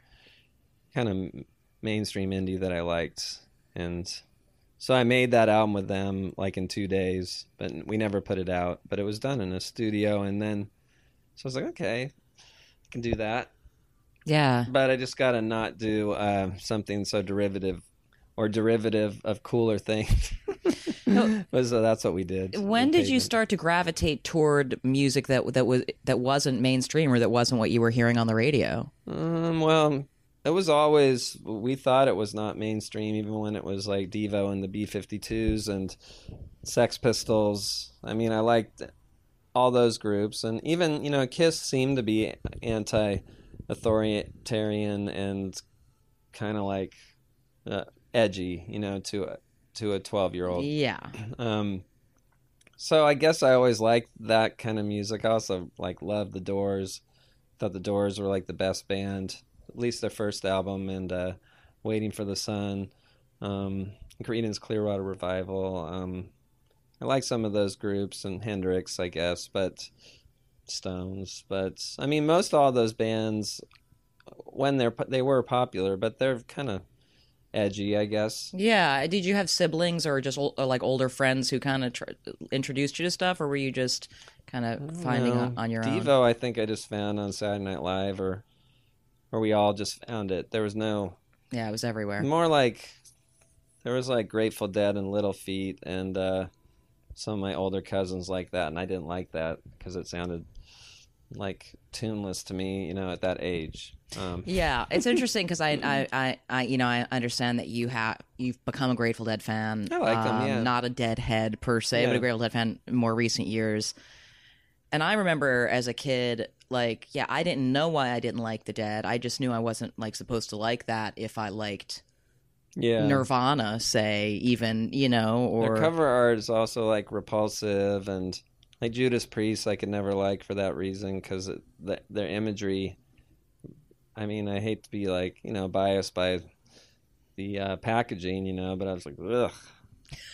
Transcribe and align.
kind 0.94 1.08
of 1.08 1.44
mainstream 1.80 2.30
indie 2.30 2.60
that 2.60 2.72
I 2.72 2.80
liked. 2.82 3.38
And 3.74 4.12
so 4.78 4.94
I 4.94 5.04
made 5.04 5.30
that 5.30 5.48
album 5.48 5.72
with 5.72 5.88
them 5.88 6.32
like 6.36 6.56
in 6.56 6.68
two 6.68 6.86
days, 6.86 7.46
but 7.56 7.72
we 7.86 7.96
never 7.96 8.20
put 8.20 8.38
it 8.38 8.48
out. 8.48 8.80
But 8.88 8.98
it 8.98 9.04
was 9.04 9.18
done 9.18 9.40
in 9.40 9.52
a 9.52 9.60
studio, 9.60 10.22
and 10.22 10.40
then 10.42 10.70
so 11.36 11.46
I 11.46 11.48
was 11.48 11.56
like, 11.56 11.64
okay, 11.66 12.04
I 12.04 12.88
can 12.90 13.00
do 13.00 13.14
that. 13.16 13.50
yeah. 14.24 14.64
But 14.68 14.90
I 14.90 14.96
just 14.96 15.16
gotta 15.16 15.42
not 15.42 15.78
do 15.78 16.12
uh, 16.12 16.50
something 16.58 17.04
so 17.04 17.22
derivative 17.22 17.82
or 18.36 18.48
derivative 18.48 19.20
of 19.24 19.42
cooler 19.42 19.78
things. 19.78 20.32
So 21.52 21.82
that's 21.82 22.04
what 22.04 22.14
we 22.14 22.24
did. 22.24 22.58
When 22.58 22.90
did 22.90 23.08
you 23.08 23.20
start 23.20 23.50
to 23.50 23.56
gravitate 23.56 24.24
toward 24.24 24.80
music 24.82 25.26
that 25.26 25.52
that 25.52 25.66
was 25.66 25.84
that 26.04 26.18
wasn't 26.18 26.60
mainstream 26.60 27.12
or 27.12 27.18
that 27.18 27.30
wasn't 27.30 27.58
what 27.58 27.70
you 27.70 27.80
were 27.80 27.90
hearing 27.90 28.16
on 28.16 28.26
the 28.26 28.34
radio? 28.34 28.90
Um, 29.06 29.60
well, 29.60 30.06
it 30.44 30.50
was 30.50 30.68
always 30.68 31.36
we 31.44 31.74
thought 31.74 32.08
it 32.08 32.16
was 32.16 32.34
not 32.34 32.56
mainstream, 32.56 33.14
even 33.16 33.34
when 33.34 33.56
it 33.56 33.64
was 33.64 33.86
like 33.86 34.10
Devo 34.10 34.52
and 34.52 34.62
the 34.62 34.68
B52s 34.68 35.68
and 35.68 35.94
Sex 36.64 36.98
Pistols. 36.98 37.92
I 38.02 38.14
mean, 38.14 38.32
I 38.32 38.40
liked 38.40 38.82
all 39.54 39.70
those 39.70 39.98
groups, 39.98 40.44
and 40.44 40.66
even 40.66 41.04
you 41.04 41.10
know, 41.10 41.26
Kiss 41.26 41.60
seemed 41.60 41.96
to 41.96 42.02
be 42.02 42.32
anti-authoritarian 42.62 45.08
and 45.08 45.60
kind 46.32 46.56
of 46.56 46.62
like 46.64 46.94
uh, 47.66 47.84
edgy, 48.14 48.64
you 48.68 48.78
know, 48.78 49.00
to 49.00 49.24
a 49.24 49.36
to 49.74 49.92
a 49.92 50.00
twelve-year-old. 50.00 50.64
Yeah. 50.64 51.00
Um, 51.38 51.84
so 52.76 53.06
I 53.06 53.14
guess 53.14 53.44
I 53.44 53.54
always 53.54 53.80
liked 53.80 54.10
that 54.26 54.58
kind 54.58 54.76
of 54.76 54.84
music. 54.84 55.24
I 55.24 55.30
also 55.30 55.70
like 55.78 56.02
loved 56.02 56.32
the 56.32 56.40
Doors. 56.40 57.00
Thought 57.60 57.74
the 57.74 57.78
Doors 57.78 58.18
were 58.18 58.26
like 58.26 58.48
the 58.48 58.52
best 58.52 58.88
band, 58.88 59.36
at 59.68 59.78
least 59.78 60.00
their 60.00 60.10
first 60.10 60.44
album, 60.44 60.88
and 60.88 61.12
uh, 61.12 61.34
Waiting 61.84 62.10
for 62.10 62.24
the 62.24 62.34
Sun, 62.34 62.90
um, 63.40 63.92
Creedence 64.24 64.58
Clearwater 64.58 65.04
Revival. 65.04 65.76
Um, 65.76 66.30
I 67.02 67.04
like 67.04 67.24
some 67.24 67.44
of 67.44 67.52
those 67.52 67.74
groups 67.74 68.24
and 68.24 68.44
Hendrix, 68.44 69.00
I 69.00 69.08
guess, 69.08 69.48
but 69.48 69.90
Stones. 70.66 71.44
But 71.48 71.84
I 71.98 72.06
mean, 72.06 72.26
most 72.26 72.54
all 72.54 72.70
those 72.70 72.92
bands 72.92 73.60
when 74.46 74.76
they're 74.76 74.94
they 75.08 75.20
were 75.20 75.42
popular, 75.42 75.96
but 75.96 76.20
they're 76.20 76.38
kind 76.40 76.70
of 76.70 76.82
edgy, 77.52 77.96
I 77.96 78.04
guess. 78.04 78.52
Yeah. 78.56 79.04
Did 79.08 79.24
you 79.24 79.34
have 79.34 79.50
siblings 79.50 80.06
or 80.06 80.20
just 80.20 80.38
or 80.38 80.52
like 80.64 80.84
older 80.84 81.08
friends 81.08 81.50
who 81.50 81.58
kind 81.58 81.82
of 81.84 81.92
tr- 81.92 82.04
introduced 82.52 83.00
you 83.00 83.04
to 83.04 83.10
stuff, 83.10 83.40
or 83.40 83.48
were 83.48 83.56
you 83.56 83.72
just 83.72 84.08
kind 84.46 84.64
of 84.64 85.02
finding 85.02 85.34
No. 85.34 85.52
on, 85.56 85.70
your 85.72 85.84
own? 85.84 86.00
Devo, 86.00 86.22
I 86.22 86.32
think 86.34 86.56
I 86.56 86.66
just 86.66 86.88
found 86.88 87.18
on 87.18 87.32
Saturday 87.32 87.64
Night 87.64 87.82
Live, 87.82 88.20
or 88.20 88.44
or 89.32 89.40
we 89.40 89.52
all 89.52 89.72
just 89.72 90.06
found 90.06 90.30
it. 90.30 90.52
There 90.52 90.62
was 90.62 90.76
no 90.76 91.16
Yeah, 91.50 91.68
it 91.68 91.72
was 91.72 91.82
everywhere. 91.82 92.22
more 92.22 92.46
like 92.46 92.88
there 93.82 93.94
was 93.94 94.08
like 94.08 94.28
Grateful 94.28 94.68
Dead 94.68 94.96
and 94.96 95.10
Little 95.10 95.32
Feat, 95.32 95.80
and 95.82 96.16
uh, 96.16 96.46
some 97.14 97.34
of 97.34 97.40
my 97.40 97.54
older 97.54 97.80
cousins 97.80 98.28
like 98.28 98.50
that, 98.52 98.68
and 98.68 98.78
I 98.78 98.86
didn't 98.86 99.06
like 99.06 99.32
that 99.32 99.58
because 99.78 99.96
it 99.96 100.06
sounded 100.06 100.44
like 101.36 101.74
tuneless 101.92 102.44
to 102.44 102.54
me, 102.54 102.86
you 102.86 102.94
know, 102.94 103.10
at 103.10 103.22
that 103.22 103.38
age. 103.40 103.94
Um, 104.18 104.42
Yeah, 104.46 104.86
it's 104.90 105.06
interesting 105.12 105.46
because 105.46 105.60
I, 105.60 105.70
I, 105.82 106.06
I, 106.12 106.38
I, 106.48 106.62
you 106.62 106.78
know, 106.78 106.86
I 106.86 107.06
understand 107.10 107.58
that 107.58 107.68
you 107.68 107.88
have 107.88 108.18
you've 108.36 108.62
become 108.64 108.90
a 108.90 108.94
Grateful 108.94 109.24
Dead 109.24 109.42
fan. 109.42 109.88
I 109.90 109.96
like 109.98 110.24
them, 110.24 110.36
um, 110.42 110.46
yeah. 110.46 110.62
Not 110.62 110.84
a 110.84 110.90
Deadhead 110.90 111.60
per 111.60 111.80
se, 111.80 112.06
but 112.06 112.16
a 112.16 112.18
Grateful 112.18 112.40
Dead 112.40 112.52
fan 112.52 112.78
in 112.86 112.94
more 112.94 113.14
recent 113.14 113.48
years. 113.48 113.94
And 114.90 115.02
I 115.02 115.14
remember 115.14 115.68
as 115.68 115.88
a 115.88 115.94
kid, 115.94 116.48
like, 116.68 117.08
yeah, 117.12 117.24
I 117.28 117.42
didn't 117.42 117.72
know 117.72 117.88
why 117.88 118.10
I 118.10 118.20
didn't 118.20 118.40
like 118.40 118.64
the 118.64 118.74
Dead. 118.74 119.06
I 119.06 119.16
just 119.18 119.40
knew 119.40 119.50
I 119.50 119.58
wasn't 119.58 119.98
like 119.98 120.14
supposed 120.14 120.50
to 120.50 120.56
like 120.56 120.86
that 120.86 121.14
if 121.16 121.38
I 121.38 121.48
liked 121.48 122.02
yeah, 122.74 123.06
Nirvana, 123.06 123.80
say, 123.80 124.32
even 124.42 124.90
you 124.92 125.08
know, 125.08 125.46
or 125.46 125.74
Their 125.74 125.82
cover 125.82 126.06
art 126.06 126.38
is 126.38 126.48
also 126.48 126.88
like 126.88 127.12
repulsive 127.12 128.08
and 128.08 128.40
like 128.80 128.92
Judas 128.92 129.26
Priest. 129.26 129.66
I 129.66 129.76
could 129.76 129.90
never 129.90 130.14
like 130.14 130.42
for 130.42 130.54
that 130.54 130.74
reason 130.74 131.20
because 131.20 131.50
the, 131.80 132.00
their 132.08 132.28
imagery. 132.28 132.98
I 134.14 134.26
mean, 134.26 134.48
I 134.48 134.60
hate 134.60 134.84
to 134.84 134.90
be 134.90 135.08
like 135.08 135.38
you 135.42 135.52
know 135.52 135.68
biased 135.68 136.14
by 136.14 136.40
the 137.36 137.58
uh, 137.58 137.76
packaging, 137.76 138.46
you 138.46 138.52
know, 138.52 138.76
but 138.76 138.88
I 138.88 138.92
was 138.92 139.06
like, 139.06 139.16
ugh, 139.22 139.52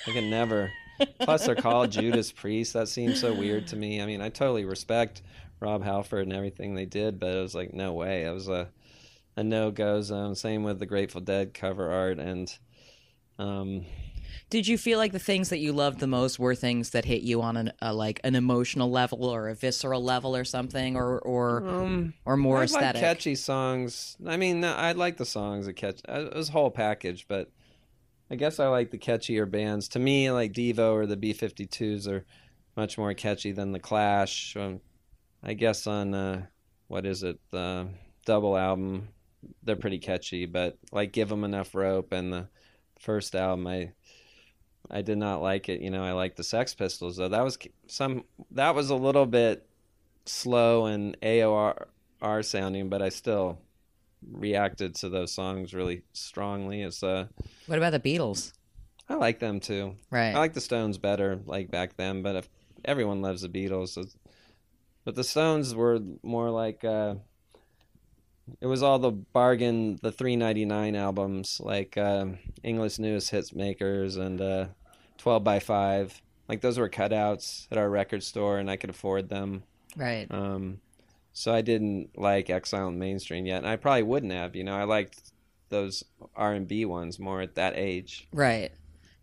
I 0.07 0.12
could 0.12 0.25
never. 0.25 0.71
Plus, 1.21 1.47
they're 1.47 1.54
called 1.54 1.92
Judas 1.92 2.33
Priest. 2.33 2.73
That 2.73 2.88
seems 2.88 3.21
so 3.21 3.33
weird 3.33 3.68
to 3.68 3.76
me. 3.76 4.02
I 4.02 4.07
mean, 4.07 4.21
I 4.21 4.28
totally 4.30 4.64
respect 4.64 5.23
Rob 5.61 5.83
Halford 5.83 6.25
and 6.25 6.33
everything 6.33 6.75
they 6.75 6.87
did, 6.87 7.21
but 7.21 7.30
it 7.30 7.40
was 7.40 7.54
like 7.54 7.73
no 7.73 7.92
way. 7.92 8.25
It 8.25 8.33
was 8.33 8.49
a 8.49 8.68
a 9.38 9.45
no 9.45 9.71
go 9.71 10.02
zone. 10.02 10.35
Same 10.35 10.64
with 10.64 10.80
the 10.80 10.87
Grateful 10.87 11.21
Dead 11.21 11.54
cover 11.54 11.90
art 11.90 12.18
and. 12.18 12.52
Um, 13.38 13.87
Did 14.50 14.66
you 14.66 14.76
feel 14.76 14.99
like 14.99 15.12
the 15.12 15.21
things 15.21 15.50
that 15.50 15.59
you 15.59 15.73
loved 15.73 16.00
the 16.00 16.09
most 16.09 16.40
were 16.40 16.57
things 16.57 16.90
that 16.90 17.04
hit 17.04 17.23
you 17.23 17.40
on 17.40 17.57
an, 17.57 17.73
a 17.80 17.95
like 17.95 18.21
an 18.25 18.35
emotional 18.35 18.90
level 18.90 19.25
or 19.25 19.49
a 19.49 19.54
visceral 19.54 20.02
level 20.02 20.35
or 20.35 20.45
something, 20.45 20.97
or 20.97 21.21
or 21.21 21.62
or 22.25 22.37
more 22.37 22.61
I 22.61 22.64
aesthetic? 22.64 23.00
like 23.00 23.16
catchy 23.16 23.37
songs. 23.37 24.16
I 24.26 24.37
mean, 24.37 24.64
I 24.64 24.90
like 24.92 25.18
the 25.18 25.25
songs 25.25 25.66
that 25.66 25.75
catch. 25.75 26.00
uh, 26.09 26.26
It 26.33 26.35
was 26.35 26.49
a 26.49 26.52
whole 26.52 26.71
package, 26.73 27.26
but 27.28 27.52
I 28.28 28.35
guess 28.35 28.59
I 28.59 28.66
like 28.66 28.90
the 28.90 28.99
catchier 28.99 29.49
bands. 29.49 29.87
To 29.90 30.00
me, 30.00 30.33
like 30.33 30.52
Devo 30.52 30.95
or 30.95 31.07
the 31.07 31.16
B52s 31.16 32.09
are 32.09 32.26
much 32.76 32.99
more 32.99 33.14
catchy 33.14 33.52
than 33.52 33.71
the 33.71 33.78
Clash. 33.78 34.57
Um, 34.57 34.80
I 35.45 35.54
guess 35.54 35.87
on 35.87 36.12
uh, 36.12 36.47
what 36.88 37.07
is 37.07 37.23
it, 37.23 37.38
the 37.52 37.88
double 38.26 38.57
album, 38.57 39.09
they're 39.62 39.76
pretty 39.76 39.99
catchy. 39.99 40.47
But 40.47 40.78
like, 40.93 41.12
give 41.12 41.28
them 41.28 41.45
enough 41.45 41.75
rope, 41.75 42.12
and 42.12 42.33
the 42.33 42.49
first 42.99 43.35
album, 43.35 43.67
I 43.67 43.93
I 44.90 45.02
did 45.02 45.19
not 45.19 45.43
like 45.43 45.69
it. 45.69 45.81
You 45.81 45.90
know, 45.90 46.02
I 46.05 46.12
like 46.12 46.37
the 46.37 46.45
Sex 46.45 46.75
Pistols 46.75 47.17
though. 47.17 47.28
That 47.28 47.45
was 47.45 47.59
some. 47.87 48.25
That 48.52 48.75
was 48.75 48.90
a 48.90 48.95
little 48.97 49.26
bit 49.26 49.67
slow 50.26 50.87
and 50.87 51.17
AOR 51.23 51.87
sounding, 52.45 52.88
but 52.88 53.02
I 53.02 53.09
still 53.09 53.59
reacted 54.33 54.95
to 54.97 55.09
those 55.09 55.33
songs 55.33 55.73
really 55.75 56.02
strongly. 56.12 56.83
It's 56.83 57.02
uh, 57.02 57.26
What 57.67 57.78
about 57.78 57.90
the 57.93 58.00
Beatles? 58.00 58.52
I 59.09 59.14
like 59.14 59.38
them 59.38 59.61
too. 59.61 59.97
Right. 60.11 60.35
I 60.35 60.38
like 60.38 60.52
the 60.55 60.61
Stones 60.61 60.99
better, 60.99 61.40
like 61.47 61.71
back 61.71 61.97
then. 61.97 62.23
But 62.23 62.37
if 62.37 62.49
everyone 62.85 63.23
loves 63.23 63.43
the 63.43 63.49
Beatles, 63.49 63.97
it's- 63.97 64.17
but 65.05 65.14
the 65.14 65.25
Stones 65.25 65.75
were 65.75 66.00
more 66.23 66.50
like 66.50 66.85
uh, 66.85 67.14
it 68.61 68.67
was 68.67 68.83
all 68.83 68.99
the 68.99 69.11
bargain, 69.11 69.99
the 70.02 70.12
three 70.12 70.37
ninety 70.37 70.64
nine 70.64 70.97
albums, 70.97 71.61
like 71.62 71.97
uh, 71.97 72.26
England's 72.62 72.99
Newest 72.99 73.31
Hits 73.31 73.55
Makers 73.55 74.17
and 74.17 74.40
uh, 74.40 74.67
Twelve 75.17 75.45
by 75.45 75.59
Five. 75.59 76.21
Like 76.49 76.61
those 76.61 76.78
were 76.78 76.88
cutouts 76.88 77.67
at 77.71 77.78
our 77.78 77.88
record 77.90 78.23
store, 78.23 78.59
and 78.59 78.71
I 78.71 78.76
could 78.76 78.90
afford 78.90 79.28
them. 79.28 79.62
Right. 79.97 80.26
Um, 80.31 80.81
so 81.33 81.52
I 81.55 81.61
didn't 81.61 82.19
like 82.19 82.50
Exile 82.50 82.87
on 82.87 82.99
Main 82.99 83.19
Street 83.19 83.45
yet, 83.47 83.59
and 83.59 83.67
I 83.69 83.76
probably 83.76 84.02
wouldn't 84.02 84.33
have. 84.33 84.57
You 84.57 84.64
know, 84.64 84.75
I 84.75 84.85
liked 84.85 85.33
those 85.69 86.02
R 86.35 86.55
and 86.55 86.67
B 86.67 86.85
ones 86.85 87.19
more 87.19 87.40
at 87.43 87.55
that 87.57 87.75
age. 87.76 88.26
Right. 88.33 88.73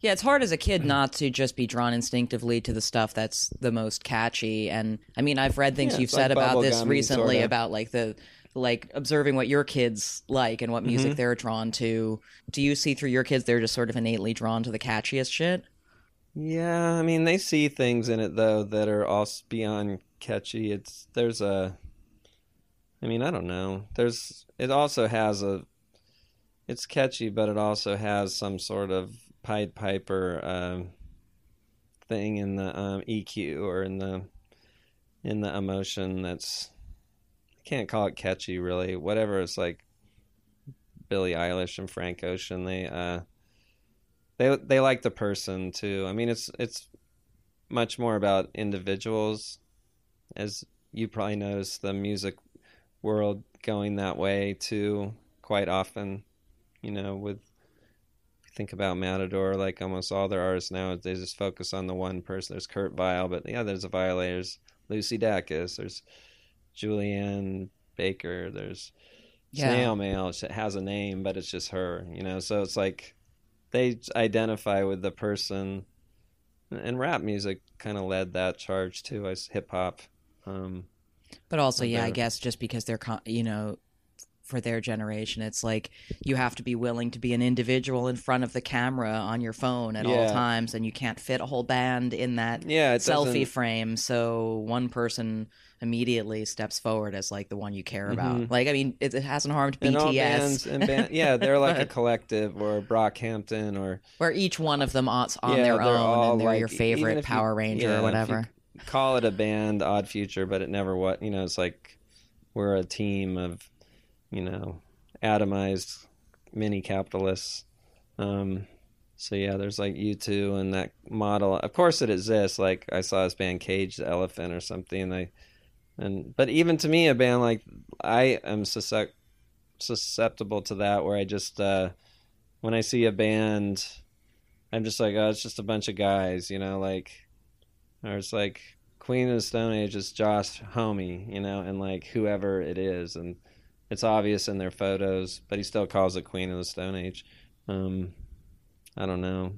Yeah, 0.02 0.12
it's 0.12 0.22
hard 0.22 0.44
as 0.44 0.52
a 0.52 0.58
kid 0.58 0.86
not 0.86 1.14
to 1.14 1.32
just 1.32 1.56
be 1.56 1.66
drawn 1.66 1.92
instinctively 1.94 2.62
to 2.62 2.74
the 2.74 2.82
stuff 2.82 3.16
that's 3.16 3.50
the 3.60 3.72
most 3.72 4.04
catchy. 4.04 4.70
And 4.70 5.00
I 5.18 5.22
mean, 5.24 5.40
I've 5.40 5.58
read 5.58 5.76
things 5.76 5.94
Yeah, 5.94 6.02
you've 6.02 6.10
it's 6.10 6.14
like 6.14 6.22
said 6.26 6.32
about 6.32 6.62
this 6.62 6.84
recently 6.84 7.36
sorta. 7.36 7.46
about 7.46 7.72
like 7.72 7.90
the 7.90 8.16
like 8.56 8.90
observing 8.96 9.36
what 9.36 9.48
your 9.48 9.64
kids 9.64 10.24
like 10.28 10.62
and 10.64 10.72
what 10.72 10.84
music 10.84 11.12
Mm-hmm. 11.12 11.18
they're 11.18 11.36
drawn 11.36 11.72
to. 11.74 12.20
Do 12.50 12.62
you 12.62 12.74
see 12.76 12.94
through 12.96 13.10
your 13.10 13.24
kids 13.24 13.44
they're 13.44 13.60
just 13.60 13.74
sort 13.76 13.90
of 13.90 13.96
innately 13.96 14.34
drawn 14.34 14.64
to 14.64 14.72
the 14.72 14.80
catchiest 14.80 15.32
shit? 15.32 15.64
Yeah, 16.34 16.94
I 16.94 17.02
mean 17.02 17.24
they 17.26 17.38
see 17.38 17.68
things 17.70 18.10
in 18.10 18.20
it 18.20 18.36
though 18.36 18.64
that 18.64 18.88
are 18.90 19.06
also 19.06 19.44
beyond 19.50 20.00
catchy. 20.20 20.72
It's 20.72 21.08
there's 21.14 21.42
a 21.42 21.78
I 23.02 23.08
mean, 23.08 23.22
I 23.22 23.30
don't 23.30 23.46
know. 23.48 23.86
There's 23.96 24.46
it 24.58 24.72
also 24.72 25.08
has 25.08 25.44
a 25.44 25.66
it's 26.68 26.86
catchy, 26.86 27.30
but 27.30 27.50
it 27.50 27.58
also 27.58 27.96
has 27.96 28.36
some 28.36 28.58
sort 28.58 28.90
of 28.90 29.12
Pied 29.44 29.76
Piper 29.76 30.40
um, 30.44 30.90
thing 32.08 32.38
in 32.38 32.56
the 32.56 32.78
um, 32.78 33.02
EQ 33.02 33.62
or 33.62 33.84
in 33.84 34.00
the 34.00 34.24
in 35.24 35.42
the 35.42 35.56
emotion 35.56 36.22
that's 36.22 36.72
can't 37.66 37.90
call 37.90 38.08
it 38.08 38.16
catchy 38.16 38.60
really. 38.60 38.96
Whatever 38.96 39.42
it's 39.42 39.58
like 39.58 39.84
Billie 41.10 41.34
Eilish 41.34 41.78
and 41.78 41.90
Frank 41.90 42.24
Ocean, 42.24 42.64
they 42.64 42.88
uh 42.88 43.22
they 44.38 44.56
they 44.58 44.80
like 44.80 45.02
the 45.02 45.12
person 45.12 45.72
too. 45.72 46.06
I 46.08 46.14
mean, 46.14 46.30
it's 46.30 46.50
it's 46.60 46.88
much 47.70 47.98
more 47.98 48.16
about 48.16 48.50
individuals, 48.54 49.60
as 50.36 50.64
you 50.92 51.08
probably 51.08 51.36
notice 51.36 51.78
the 51.78 51.94
music 51.94 52.36
world 53.02 53.44
going 53.64 53.96
that 53.96 54.18
way 54.18 54.54
too 54.54 55.14
quite 55.42 55.68
often. 55.68 56.24
You 56.82 56.92
know, 56.92 57.16
with 57.16 57.40
think 58.56 58.74
about 58.74 58.98
Matador, 58.98 59.56
like 59.56 59.82
almost 59.82 60.12
all 60.12 60.28
their 60.28 60.42
artists 60.42 60.72
now, 60.72 60.96
they 60.96 61.14
just 61.14 61.38
focus 61.38 61.74
on 61.74 61.88
the 61.88 61.94
one 61.94 62.22
person. 62.22 62.54
There's 62.54 62.68
Kurt 62.68 62.94
Vile, 62.94 63.28
but 63.28 63.48
yeah, 63.48 63.64
there's 63.64 63.84
a 63.84 63.90
Violators, 63.90 64.60
Lucy 64.88 65.18
Dacus, 65.18 65.76
there's 65.76 66.04
Julien 66.76 67.70
Baker, 67.96 68.52
there's 68.52 68.92
Yeah. 69.52 69.70
Snail 69.70 69.96
Mail. 69.96 70.30
It 70.30 70.52
has 70.52 70.76
a 70.76 70.82
name, 70.82 71.24
but 71.24 71.38
it's 71.38 71.50
just 71.50 71.70
her. 71.70 72.06
You 72.12 72.24
know, 72.24 72.40
so 72.40 72.62
it's 72.62 72.76
like 72.78 73.16
they 73.72 74.00
identify 74.16 74.84
with 74.84 75.02
the 75.02 75.12
person, 75.12 75.86
and 76.72 77.00
rap 77.00 77.22
music 77.22 77.62
kind 77.78 77.98
of 77.98 78.04
led 78.04 78.34
that 78.34 78.58
charge 78.58 79.04
too, 79.04 79.28
as 79.28 79.48
hip 79.48 79.72
hop. 79.72 80.02
Um, 80.46 80.86
But 81.50 81.60
also, 81.60 81.84
yeah, 81.84 82.04
I 82.04 82.12
guess 82.12 82.38
just 82.38 82.60
because 82.60 82.86
they're, 82.86 83.00
you 83.26 83.44
know, 83.44 83.78
for 84.46 84.62
their 84.62 84.80
generation, 84.80 85.42
it's 85.42 85.64
like 85.64 85.90
you 86.24 86.36
have 86.36 86.56
to 86.56 86.64
be 86.64 86.76
willing 86.76 87.12
to 87.12 87.20
be 87.20 87.34
an 87.34 87.42
individual 87.42 88.08
in 88.08 88.16
front 88.16 88.44
of 88.44 88.54
the 88.54 88.62
camera 88.62 89.12
on 89.12 89.42
your 89.42 89.54
phone 89.54 89.96
at 89.96 90.06
all 90.06 90.30
times, 90.30 90.74
and 90.74 90.86
you 90.86 90.92
can't 90.92 91.20
fit 91.20 91.42
a 91.42 91.46
whole 91.46 91.64
band 91.64 92.14
in 92.14 92.36
that 92.38 92.64
Yeah, 92.70 92.96
selfie 92.98 93.26
doesn't- 93.26 93.46
frame. 93.48 93.98
So 93.98 94.58
one 94.68 94.90
person 94.90 95.48
immediately 95.82 96.46
steps 96.46 96.80
forward 96.80 97.14
as 97.14 97.32
like 97.32 97.50
the 97.50 97.58
one 97.58 97.74
you 97.74 97.84
care 97.84 98.10
about. 98.10 98.50
Like, 98.50 98.68
I 98.68 98.72
mean, 98.74 98.96
it, 99.02 99.14
it 99.14 99.24
hasn't 99.24 99.54
harmed 99.54 99.80
Mm-hmm. 99.80 99.96
and 99.98 100.06
BTS, 100.06 100.16
bands 100.16 100.68
and 100.68 100.88
band, 100.88 101.10
yeah, 101.12 101.38
they're 101.38 101.60
like 101.60 101.78
a 101.80 101.86
collective 101.86 102.62
or 102.62 102.82
Brockhampton 102.82 103.78
or 103.80 104.02
where 104.20 104.32
each 104.32 104.58
one 104.60 104.82
of 104.82 104.92
them 104.94 105.10
on, 105.10 105.28
on 105.44 105.58
yeah, 105.58 105.64
their 105.64 105.82
own, 105.82 106.32
and 106.32 106.40
they're 106.42 106.48
like, 106.48 106.60
your 106.60 106.68
favorite 106.70 107.18
if 107.18 107.26
you- 107.28 107.34
Power 107.36 107.54
Ranger 107.54 107.88
yeah, 107.90 108.00
or 108.00 108.04
whatever. 108.04 108.50
call 108.86 109.18
it 109.18 109.26
a 109.26 109.32
band, 109.32 109.82
Odd 109.82 110.08
Future, 110.08 110.46
but 110.46 110.62
it 110.62 110.70
never 110.70 110.96
what 110.96 111.22
you 111.22 111.30
know. 111.32 111.44
It's 111.44 111.58
like 111.58 111.98
we're 112.54 112.76
a 112.78 112.84
team 112.86 113.38
of 113.38 113.70
you 114.32 114.42
know 114.42 114.82
atomized 115.24 116.06
mini 116.54 116.82
capitalists. 116.82 117.66
Um, 118.18 118.68
so 119.18 119.36
yeah, 119.36 119.58
there's 119.58 119.80
like 119.80 119.96
you 119.96 120.16
two 120.16 120.56
and 120.56 120.74
that 120.74 120.92
model. 121.10 121.58
Of 121.58 121.74
course, 121.74 122.02
it 122.02 122.10
exists. 122.10 122.60
Like 122.60 122.86
I 122.92 123.02
saw 123.02 123.24
this 123.24 123.36
band 123.36 123.62
Cage 123.62 123.98
the 123.98 124.08
Elephant 124.08 124.54
or 124.54 124.60
something. 124.60 125.14
And 125.14 125.30
and 125.98 126.36
but 126.36 126.50
even 126.50 126.78
to 126.78 126.90
me, 126.90 127.08
a 127.08 127.16
band 127.16 127.42
like 127.42 127.62
I 128.04 128.40
am 128.44 128.64
suscep- 128.64 129.14
susceptible 129.80 130.62
to 130.64 130.76
that, 130.76 131.06
where 131.06 131.18
I 131.18 131.24
just 131.24 131.60
uh, 131.62 131.90
when 132.62 132.74
I 132.74 132.82
see 132.82 133.06
a 133.06 133.12
band, 133.12 133.88
I'm 134.74 134.84
just 134.84 135.00
like, 135.00 135.16
oh, 135.16 135.30
it's 135.30 135.44
just 135.44 135.60
a 135.60 135.64
bunch 135.64 135.88
of 135.88 135.96
guys, 135.96 136.52
you 136.52 136.60
know, 136.60 136.80
like 136.80 137.12
or 138.04 138.18
it's 138.18 138.34
like 138.34 138.62
Queen 139.00 139.30
of 139.30 139.36
the 139.36 139.42
Stone 139.42 139.74
Age 139.74 139.96
is 139.96 140.12
Josh 140.12 140.62
Homme, 140.62 141.00
you 141.00 141.40
know, 141.40 141.62
and 141.62 141.80
like 141.80 142.06
whoever 142.08 142.62
it 142.62 142.78
is, 142.78 143.16
and 143.16 143.38
it's 143.96 144.04
obvious 144.04 144.50
in 144.50 144.58
their 144.58 144.72
photos, 144.72 145.40
but 145.48 145.58
he 145.58 145.64
still 145.64 145.88
calls 145.88 146.18
it 146.18 146.24
Queen 146.24 146.52
of 146.52 146.58
the 146.58 146.66
Stone 146.66 146.96
Age. 146.96 147.26
Um, 147.70 148.14
I 148.98 149.06
don't 149.06 149.22
know. 149.22 149.54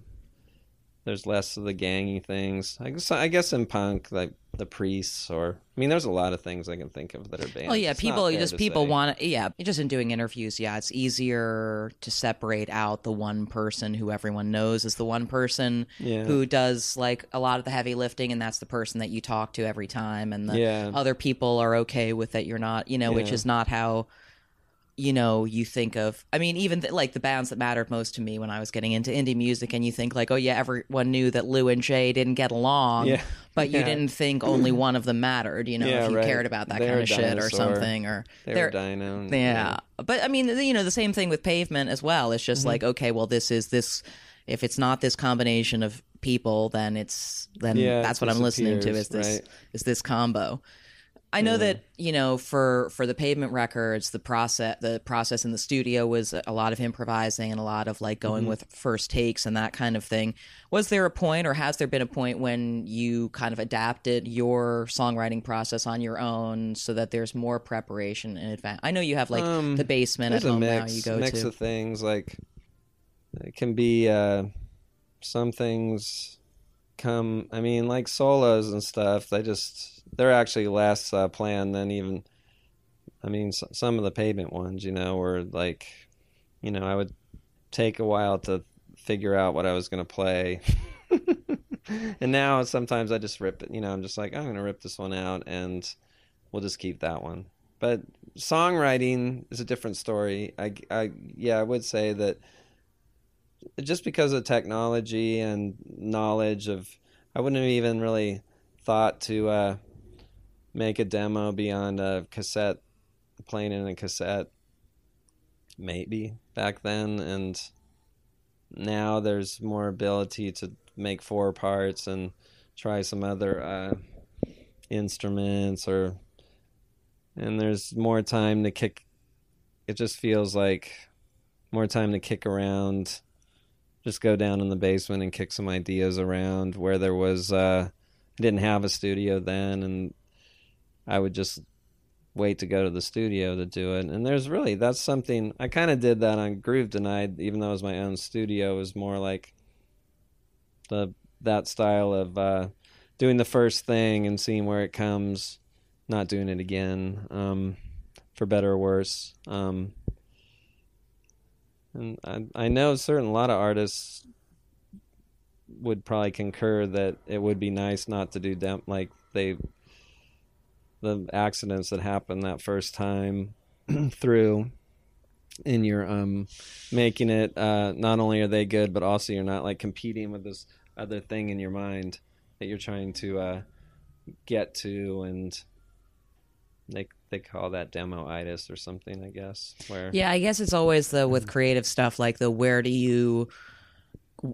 There's 1.06 1.26
less 1.26 1.56
of 1.58 1.64
the 1.64 1.74
gangy 1.74 2.24
things. 2.24 2.78
I 2.82 2.90
guess 2.92 3.10
I 3.12 3.30
guess 3.30 3.54
in 3.54 3.66
punk, 3.66 4.10
like 4.12 4.34
the 4.58 4.66
priests, 4.66 5.30
or 5.30 5.58
I 5.78 5.80
mean, 5.80 5.90
there's 5.90 6.04
a 6.04 6.12
lot 6.12 6.34
of 6.34 6.42
things 6.42 6.68
I 6.68 6.76
can 6.76 6.90
think 6.90 7.14
of 7.14 7.32
that 7.32 7.40
are 7.40 7.48
bands. 7.48 7.70
Oh 7.70 7.74
yeah, 7.74 7.92
It's 7.92 8.02
people 8.02 8.30
just 8.32 8.58
people 8.58 8.84
say. 8.84 8.90
want. 8.90 9.22
Yeah, 9.22 9.50
just 9.62 9.80
in 9.80 9.88
doing 9.88 10.12
interviews, 10.12 10.60
yeah, 10.60 10.76
it's 10.78 10.92
easier 10.92 11.92
to 12.02 12.12
separate 12.12 12.70
out 12.70 13.04
the 13.04 13.12
one 13.14 13.46
person 13.48 13.94
who 13.94 14.12
everyone 14.12 14.52
knows 14.52 14.84
is 14.84 14.96
the 14.96 15.06
one 15.06 15.28
person 15.28 15.88
Yeah. 16.00 16.26
who 16.26 16.46
does 16.46 16.98
like 16.98 17.24
a 17.32 17.40
lot 17.40 17.60
of 17.60 17.64
the 17.66 17.72
heavy 17.72 17.96
lifting, 17.96 18.34
and 18.34 18.42
that's 18.42 18.60
the 18.60 18.66
person 18.66 19.00
that 19.00 19.10
you 19.10 19.22
talk 19.22 19.54
to 19.54 19.64
every 19.66 19.88
time, 19.88 20.34
and 20.34 20.50
the 20.50 20.60
Yeah. 20.60 20.92
other 20.94 21.14
people 21.16 21.60
are 21.60 21.74
okay 21.78 22.12
with 22.12 22.34
that. 22.34 22.46
You're 22.46 22.60
not, 22.60 22.90
you 22.90 22.98
know, 22.98 23.14
which 23.14 23.32
is 23.32 23.46
not 23.46 23.70
how 23.70 24.08
you 25.00 25.14
know 25.14 25.46
you 25.46 25.64
think 25.64 25.96
of 25.96 26.26
i 26.34 26.40
mean 26.40 26.58
even 26.58 26.82
th- 26.82 26.92
like 26.92 27.14
the 27.14 27.20
bands 27.20 27.52
that 27.52 27.58
mattered 27.60 27.90
most 27.92 28.16
to 28.16 28.22
me 28.22 28.40
when 28.40 28.50
i 28.50 28.60
was 28.60 28.72
getting 28.72 28.92
into 28.94 29.12
indie 29.12 29.36
music 29.36 29.72
and 29.72 29.86
you 29.86 29.92
think 29.92 30.16
like 30.16 30.32
oh 30.32 30.36
yeah 30.36 30.58
everyone 30.58 31.12
knew 31.12 31.30
that 31.30 31.46
lou 31.46 31.68
and 31.70 31.84
jay 31.84 32.12
didn't 32.12 32.34
get 32.34 32.50
along 32.50 33.06
Yeah. 33.06 33.22
but 33.54 33.70
you 33.70 33.78
Yeah. 33.80 33.86
didn't 33.86 34.08
think 34.10 34.44
only 34.44 34.72
one 34.72 34.96
of 34.96 35.06
them 35.06 35.20
mattered 35.20 35.68
you 35.70 35.78
know 35.78 35.86
Yeah, 35.86 36.06
if 36.06 36.10
you 36.10 36.18
right. 36.18 36.26
cared 36.26 36.48
about 36.48 36.70
that 36.70 36.80
They're 36.80 36.90
kind 36.90 37.02
of 37.02 37.08
shit 37.10 37.38
or 37.38 37.50
something 37.52 38.08
or 38.08 38.26
They 38.46 38.56
they're- 38.56 38.66
were 38.66 38.72
Dino. 38.72 39.28
yeah. 39.32 39.78
But 40.04 40.24
I 40.24 40.28
mean, 40.28 40.48
you 40.48 40.74
know, 40.74 40.84
the 40.84 40.92
same 40.92 41.12
thing 41.14 41.30
with 41.30 41.42
pavement 41.42 41.90
as 41.90 42.02
well. 42.04 42.32
It's 42.32 42.44
Mm-hmm. 42.44 42.52
just 42.52 42.66
like, 42.68 42.84
okay, 42.84 43.10
well, 43.12 43.26
this 43.26 43.50
is 43.50 43.68
this. 43.70 44.04
If 44.46 44.64
it's 44.64 44.78
not 44.78 45.02
this 45.02 45.16
combination 45.16 45.82
of 45.84 46.02
people, 46.22 46.70
then 46.70 46.96
it's 46.96 47.48
then 47.60 47.78
that's 47.78 48.22
what 48.22 48.30
I'm 48.30 48.40
listening 48.40 48.80
to. 48.82 48.90
Is 48.92 49.10
this 49.10 49.28
right. 49.28 49.48
is 49.74 49.82
this 49.82 50.02
combo? 50.04 50.62
I 51.34 51.42
know 51.42 51.58
that 51.58 51.84
you 51.98 52.14
know 52.14 52.38
for 52.38 52.90
for 52.92 53.06
the 53.06 53.14
pavement 53.14 53.52
records, 53.52 54.12
the 54.12 54.20
process 54.20 54.78
the 54.80 55.02
process 55.04 55.44
in 55.44 55.52
the 55.52 55.58
studio 55.58 56.08
was 56.08 56.34
a 56.34 56.54
lot 56.54 56.72
of 56.72 56.80
improvising 56.80 57.52
and 57.52 57.60
a 57.60 57.64
lot 57.64 57.88
of 57.90 58.00
like 58.00 58.20
going 58.22 58.46
with 58.46 58.64
first 58.70 59.10
takes 59.12 59.46
and 59.46 59.58
that 59.58 59.74
kind 59.74 59.98
of 59.98 60.06
thing. 60.06 60.36
Was 60.72 60.88
there 60.88 61.06
a 61.06 61.12
point, 61.12 61.46
or 61.46 61.54
has 61.54 61.78
there 61.78 61.88
been 61.88 62.02
a 62.02 62.08
point 62.08 62.40
when 62.40 62.88
you 62.88 63.30
kind 63.30 63.52
of 63.52 63.60
adapted 63.60 64.28
your 64.28 64.88
songwriting 64.90 65.44
process 65.44 65.86
on 65.86 66.00
your 66.02 66.18
own 66.18 66.76
so 66.76 66.94
that 66.94 67.12
there's 67.12 67.36
more 67.36 67.60
preparation 67.60 68.38
in 68.38 68.50
advance? 68.50 68.80
I 68.82 68.92
know 68.92 69.02
you 69.02 69.16
have 69.16 69.30
like 69.30 69.44
the 69.76 69.84
basement 69.86 70.34
at 70.34 70.44
Um, 70.44 70.50
a 70.50 70.52
home 70.54 70.60
mix, 70.62 70.92
now 70.92 70.96
you 70.96 71.02
go 71.04 71.20
mix 71.20 71.42
to. 71.42 71.48
of 71.50 71.56
things. 71.56 72.02
Like 72.02 72.38
it 73.42 73.54
can 73.56 73.74
be 73.74 74.08
uh, 74.08 74.46
some 75.22 75.52
things 75.52 76.37
come. 76.98 77.48
I 77.52 77.62
mean, 77.62 77.88
like 77.88 78.08
solos 78.08 78.72
and 78.72 78.84
stuff. 78.84 79.30
They 79.30 79.42
just 79.42 80.04
they're 80.16 80.32
actually 80.32 80.68
less 80.68 81.14
uh, 81.14 81.28
planned 81.28 81.76
than 81.76 81.92
even. 81.92 82.24
I 83.24 83.30
mean, 83.30 83.52
some 83.52 83.98
of 83.98 84.04
the 84.04 84.12
pavement 84.12 84.54
ones, 84.54 84.84
you 84.84 84.92
know, 84.92 85.18
were 85.18 85.44
like, 85.44 85.88
you 86.62 86.72
know, 86.72 86.86
I 86.86 86.96
would 86.96 87.14
take 87.72 88.00
a 88.00 88.06
while 88.06 88.38
to 88.40 88.64
figure 88.96 89.36
out 89.36 89.54
what 89.54 89.66
I 89.66 89.74
was 89.74 89.90
going 89.90 90.06
to 90.06 90.06
play. 90.06 90.62
and 92.22 92.32
now 92.32 92.64
sometimes 92.64 93.12
I 93.12 93.18
just 93.18 93.42
rip 93.42 93.64
it. 93.64 93.72
You 93.72 93.82
know, 93.82 93.92
I'm 93.92 94.04
just 94.04 94.18
like, 94.18 94.36
I'm 94.36 94.44
going 94.44 94.56
to 94.56 94.62
rip 94.62 94.82
this 94.82 94.98
one 94.98 95.14
out, 95.14 95.44
and 95.48 95.90
we'll 96.52 96.62
just 96.62 96.80
keep 96.80 97.00
that 97.00 97.24
one. 97.24 97.46
But 97.80 98.02
songwriting 98.38 99.46
is 99.52 99.60
a 99.60 99.66
different 99.66 99.98
story. 99.98 100.54
I, 100.58 100.74
I, 100.90 101.12
yeah, 101.36 101.60
I 101.60 101.64
would 101.64 101.86
say 101.86 102.14
that 102.14 102.38
just 103.82 104.04
because 104.04 104.34
of 104.34 104.44
technology 104.44 105.40
and 105.40 105.76
knowledge 105.98 106.68
of, 106.68 106.90
I 107.36 107.42
wouldn't 107.42 107.62
have 107.62 107.70
even 107.70 108.00
really 108.00 108.42
thought 108.84 109.22
to 109.22 109.50
uh, 109.50 109.76
make 110.74 111.00
a 111.00 111.06
demo 111.06 111.52
beyond 111.52 112.00
a 112.00 112.26
cassette, 112.32 112.78
playing 113.48 113.72
in 113.72 113.88
a 113.88 113.96
cassette, 113.96 114.48
maybe 115.78 116.34
back 116.56 116.82
then, 116.82 117.20
and 117.20 117.62
now 118.72 119.20
there's 119.20 119.62
more 119.62 119.88
ability 119.88 120.52
to 120.52 120.72
make 120.96 121.22
four 121.22 121.54
parts 121.54 122.08
and 122.08 122.32
try 122.76 123.02
some 123.02 123.24
other 123.24 123.64
uh, 123.64 123.94
instruments 124.90 125.88
or 125.88 126.16
and 127.36 127.60
there's 127.60 127.96
more 127.96 128.22
time 128.22 128.64
to 128.64 128.72
kick 128.72 129.06
it 129.86 129.94
just 129.94 130.18
feels 130.18 130.56
like 130.56 130.92
more 131.72 131.88
time 131.88 132.12
to 132.12 132.20
kick 132.20 132.46
around 132.46 133.22
just 134.08 134.22
go 134.22 134.36
down 134.36 134.62
in 134.62 134.70
the 134.70 134.76
basement 134.76 135.22
and 135.22 135.32
kick 135.32 135.52
some 135.52 135.68
ideas 135.68 136.18
around 136.18 136.76
where 136.76 136.98
there 136.98 137.14
was 137.14 137.52
uh 137.52 137.90
didn't 138.38 138.60
have 138.60 138.84
a 138.84 138.90
studio 138.90 139.40
then 139.40 139.84
and 139.84 140.14
I 141.06 141.20
would 141.20 141.34
just 141.34 141.60
wait 142.34 142.60
to 142.60 142.68
go 142.68 142.84
to 142.84 142.90
the 142.90 143.02
studio 143.02 143.56
to 143.56 143.66
do 143.66 143.96
it 143.96 144.06
and 144.06 144.26
there's 144.26 144.50
really 144.50 144.76
that's 144.76 145.02
something 145.02 145.54
I 145.60 145.68
kind 145.68 145.92
of 145.92 146.00
did 146.00 146.22
that 146.22 146.38
on 146.40 146.60
Groove 146.60 146.90
Denied 146.90 147.40
even 147.40 147.60
though 147.60 147.70
it 147.70 147.72
was 147.72 147.84
my 147.84 148.00
own 148.00 148.16
studio 148.18 148.76
it 148.76 148.78
was 148.78 148.96
more 148.96 149.18
like 149.18 149.54
the 150.90 151.14
that 151.42 151.68
style 151.68 152.14
of 152.14 152.38
uh 152.38 152.70
doing 153.18 153.38
the 153.38 153.46
first 153.46 153.86
thing 153.86 154.26
and 154.26 154.40
seeing 154.40 154.66
where 154.66 154.84
it 154.84 154.94
comes 154.94 155.60
not 156.08 156.28
doing 156.28 156.50
it 156.50 156.60
again, 156.60 157.28
um, 157.32 157.78
for 158.36 158.46
better 158.46 158.72
or 158.72 158.78
worse. 158.78 159.34
Um, 159.48 159.94
and 161.98 162.20
I, 162.24 162.66
I 162.66 162.68
know 162.68 162.96
certain 162.96 163.28
a 163.28 163.32
lot 163.32 163.50
of 163.50 163.60
artists 163.60 164.26
would 165.82 166.06
probably 166.06 166.32
concur 166.32 166.86
that 166.86 167.18
it 167.28 167.42
would 167.42 167.60
be 167.60 167.70
nice 167.70 168.08
not 168.08 168.32
to 168.32 168.40
do 168.40 168.56
dem- 168.56 168.84
like 168.88 169.10
they 169.34 169.58
the 171.02 171.28
accidents 171.34 171.90
that 171.90 172.00
happened 172.00 172.44
that 172.44 172.62
first 172.62 172.96
time 172.96 173.54
through 174.12 174.72
in 175.66 175.84
your 175.84 176.08
um 176.08 176.48
making 176.92 177.30
it 177.30 177.58
uh 177.58 177.92
not 177.94 178.20
only 178.20 178.42
are 178.42 178.48
they 178.48 178.66
good 178.66 178.94
but 178.94 179.04
also 179.04 179.34
you're 179.34 179.44
not 179.44 179.64
like 179.64 179.80
competing 179.80 180.32
with 180.32 180.44
this 180.44 180.66
other 180.96 181.20
thing 181.20 181.50
in 181.50 181.60
your 181.60 181.72
mind 181.72 182.20
that 182.60 182.66
you're 182.68 182.78
trying 182.78 183.12
to 183.12 183.40
uh 183.40 183.62
get 184.46 184.74
to 184.76 185.24
and 185.24 185.64
they 186.90 187.08
they 187.30 187.40
call 187.40 187.70
that 187.72 187.92
demo 187.92 188.28
itis 188.28 188.70
or 188.70 188.76
something 188.76 189.24
i 189.24 189.30
guess 189.30 189.76
where 189.88 190.10
Yeah, 190.14 190.32
I 190.32 190.40
guess 190.40 190.60
it's 190.60 190.74
always 190.74 191.10
the 191.10 191.20
Mm-hmm. 191.24 191.32
with 191.32 191.48
creative 191.48 191.86
stuff 191.86 192.20
like 192.20 192.38
the 192.38 192.50
where 192.50 192.82
do 192.82 192.90
you 192.90 193.48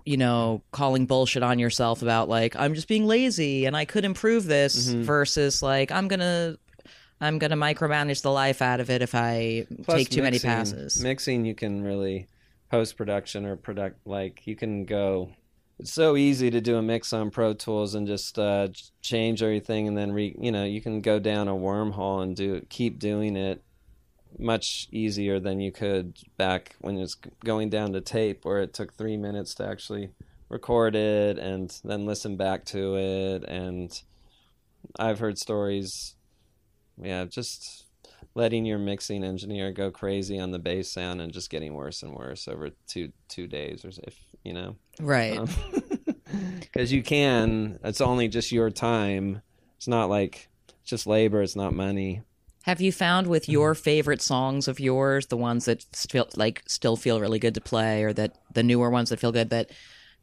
you 0.05 0.15
know 0.17 0.63
calling 0.71 1.05
bullshit 1.05 1.43
on 1.43 1.59
yourself 1.59 2.01
about 2.01 2.29
like 2.29 2.55
I'm 2.55 2.73
just 2.73 2.87
being 2.87 3.05
lazy 3.05 3.65
and 3.65 3.75
I 3.75 3.83
could 3.85 4.05
improve 4.05 4.45
this 4.45 4.89
Mm-hmm. 4.89 5.03
versus 5.03 5.61
like 5.61 5.91
I'm 5.91 6.07
to 6.21 6.57
I'm 7.19 7.37
to 7.51 7.57
micromanage 7.57 8.21
the 8.21 8.31
life 8.31 8.61
out 8.61 8.79
of 8.79 8.89
it 8.89 9.01
if 9.01 9.13
I 9.15 9.65
Plus 9.83 9.97
take 9.99 10.09
too 10.09 10.21
many 10.21 10.39
passes. 10.39 11.01
Mixing, 11.03 11.45
you 11.45 11.53
can 11.55 11.83
really 11.83 12.27
post 12.71 12.97
production 12.97 13.45
or 13.45 13.55
product 13.55 14.05
like 14.05 14.45
you 14.47 14.55
can 14.55 14.85
go. 14.85 15.29
It's 15.83 15.91
so 15.91 16.15
easy 16.15 16.49
to 16.49 16.61
do 16.61 16.77
a 16.77 16.81
mix 16.81 17.11
on 17.11 17.29
Pro 17.29 17.53
Tools 17.53 17.93
and 17.93 18.07
just 18.07 18.39
uh, 18.39 18.69
change 19.01 19.43
everything, 19.43 19.85
and 19.85 19.97
then 19.97 20.13
re 20.13 20.33
you 20.39 20.49
know 20.49 20.63
you 20.63 20.79
can 20.79 21.01
go 21.01 21.19
down 21.19 21.49
a 21.49 21.53
wormhole 21.53 22.23
and 22.23 22.37
do 22.37 22.65
keep 22.69 22.99
doing 22.99 23.35
it 23.35 23.61
much 24.39 24.87
easier 24.93 25.41
than 25.41 25.59
you 25.59 25.73
could 25.73 26.17
back 26.37 26.77
when 26.79 26.95
it 26.95 27.01
was 27.01 27.15
going 27.43 27.69
down 27.69 27.91
to 27.91 27.99
tape, 27.99 28.45
where 28.45 28.61
it 28.61 28.73
took 28.73 28.93
three 28.93 29.17
minutes 29.17 29.55
to 29.55 29.67
actually 29.67 30.11
record 30.47 30.95
it 30.95 31.37
and 31.37 31.81
then 31.83 32.05
listen 32.05 32.37
back 32.37 32.63
to 32.63 32.95
it. 32.95 33.43
And 33.43 33.91
I've 34.97 35.19
heard 35.19 35.37
stories, 35.37 36.15
yeah, 36.97 37.25
just 37.25 37.87
letting 38.35 38.65
your 38.65 38.79
mixing 38.79 39.21
engineer 39.21 39.73
go 39.73 39.91
crazy 39.91 40.39
on 40.39 40.51
the 40.51 40.59
bass 40.59 40.89
sound 40.89 41.19
and 41.19 41.33
just 41.33 41.49
getting 41.49 41.73
worse 41.73 42.03
and 42.03 42.13
worse 42.13 42.47
over 42.47 42.69
two 42.87 43.11
two 43.27 43.47
days 43.47 43.83
or 43.83 43.89
if 44.07 44.17
you 44.45 44.53
know 44.53 44.77
right. 44.99 45.39
because 46.61 46.91
you 46.91 47.03
can 47.03 47.79
it's 47.83 48.01
only 48.01 48.27
just 48.27 48.51
your 48.51 48.69
time 48.69 49.41
it's 49.77 49.87
not 49.87 50.09
like 50.09 50.49
it's 50.81 50.89
just 50.89 51.05
labor 51.05 51.41
it's 51.41 51.55
not 51.55 51.73
money 51.73 52.21
Have 52.63 52.81
you 52.81 52.91
found 52.91 53.27
with 53.27 53.47
your 53.49 53.75
favorite 53.75 54.21
songs 54.21 54.67
of 54.67 54.79
yours, 54.79 55.27
the 55.27 55.37
ones 55.37 55.65
that 55.65 55.85
still 55.95 56.27
like 56.35 56.63
still 56.65 56.95
feel 56.95 57.19
really 57.19 57.37
good 57.39 57.53
to 57.55 57.61
play, 57.61 58.03
or 58.03 58.13
that 58.13 58.37
the 58.53 58.63
newer 58.63 58.89
ones 58.89 59.09
that 59.09 59.19
feel 59.19 59.33
good, 59.33 59.49
that 59.49 59.69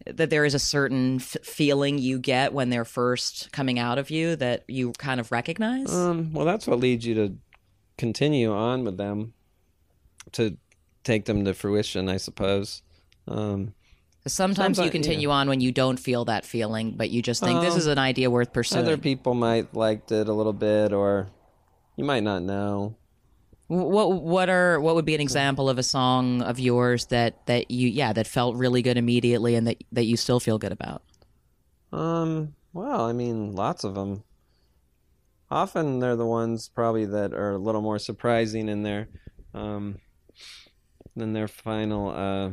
that 0.06 0.30
there 0.30 0.46
is 0.46 0.54
a 0.54 0.59
certain 0.59 1.16
f- 1.16 1.37
feeling 1.42 1.98
you 1.98 2.18
get 2.18 2.54
when 2.54 2.70
they're 2.70 2.87
first 2.87 3.52
coming 3.52 3.78
out 3.78 3.98
of 3.98 4.11
you 4.11 4.35
that 4.37 4.64
you 4.66 4.92
kind 4.96 5.20
of 5.20 5.30
recognize? 5.30 5.92
um 5.92 6.33
well 6.33 6.46
that's 6.46 6.66
what 6.66 6.80
leads 6.80 7.04
you 7.04 7.14
to 7.14 7.37
continue 7.98 8.50
on 8.50 8.83
with 8.85 8.96
them 8.96 9.35
to 10.33 10.56
take 11.04 11.26
them 11.26 11.44
to 11.44 11.52
fruition 11.52 12.09
i 12.09 12.16
suppose 12.16 12.83
um 13.28 13.74
'Cause 14.22 14.35
Sometimes 14.35 14.78
you 14.78 14.90
continue 14.90 15.30
on 15.30 15.48
when 15.48 15.61
you 15.62 15.72
don't 15.72 15.98
feel 15.98 16.26
that 16.26 16.44
feeling, 16.44 16.92
but 16.96 17.09
you 17.11 17.22
just 17.22 17.42
think 17.42 17.62
this 17.62 17.74
Oh. 17.74 17.78
is 17.78 17.87
an 17.87 17.98
idea 17.98 18.30
worth 18.30 18.52
pursuing. 18.52 18.85
other 18.85 18.98
people 18.98 19.33
might 19.35 19.74
liked 19.74 20.12
it 20.12 20.28
a 20.28 20.33
little 20.33 20.52
bit 20.52 20.92
or 20.92 21.28
you 21.96 22.04
might 22.04 22.22
not 22.22 22.42
know 22.42 22.96
What 23.68 24.11
what 24.22 24.48
are 24.50 24.78
what 24.80 24.94
would 24.96 25.04
be 25.06 25.14
an 25.14 25.20
example 25.22 25.68
of 25.70 25.78
a 25.78 25.83
song 25.83 26.42
of 26.42 26.59
yours 26.59 27.06
that 27.06 27.46
that 27.46 27.70
you 27.70 27.88
yeah 27.88 28.12
that 28.12 28.26
felt 28.26 28.56
really 28.56 28.83
good 28.83 28.96
immediately 28.98 29.54
and 29.54 29.66
that 29.68 29.83
that 29.92 30.04
you 30.04 30.16
still 30.18 30.40
feel 30.40 30.59
good 30.59 30.72
about? 30.72 31.02
Um, 31.92 32.54
well, 32.72 33.02
I 33.06 33.12
mean, 33.12 33.54
lots 33.54 33.85
of 33.85 33.94
them. 33.94 34.24
Often 35.50 35.98
they're 36.00 36.14
the 36.16 36.26
ones 36.26 36.68
probably 36.68 37.06
that 37.06 37.33
are 37.33 37.52
a 37.52 37.59
little 37.59 37.80
more 37.80 37.98
surprising 37.98 38.68
in 38.68 38.83
their 38.83 39.09
um 39.54 39.98
than 41.16 41.33
their 41.33 41.48
final 41.48 42.11
uh 42.11 42.50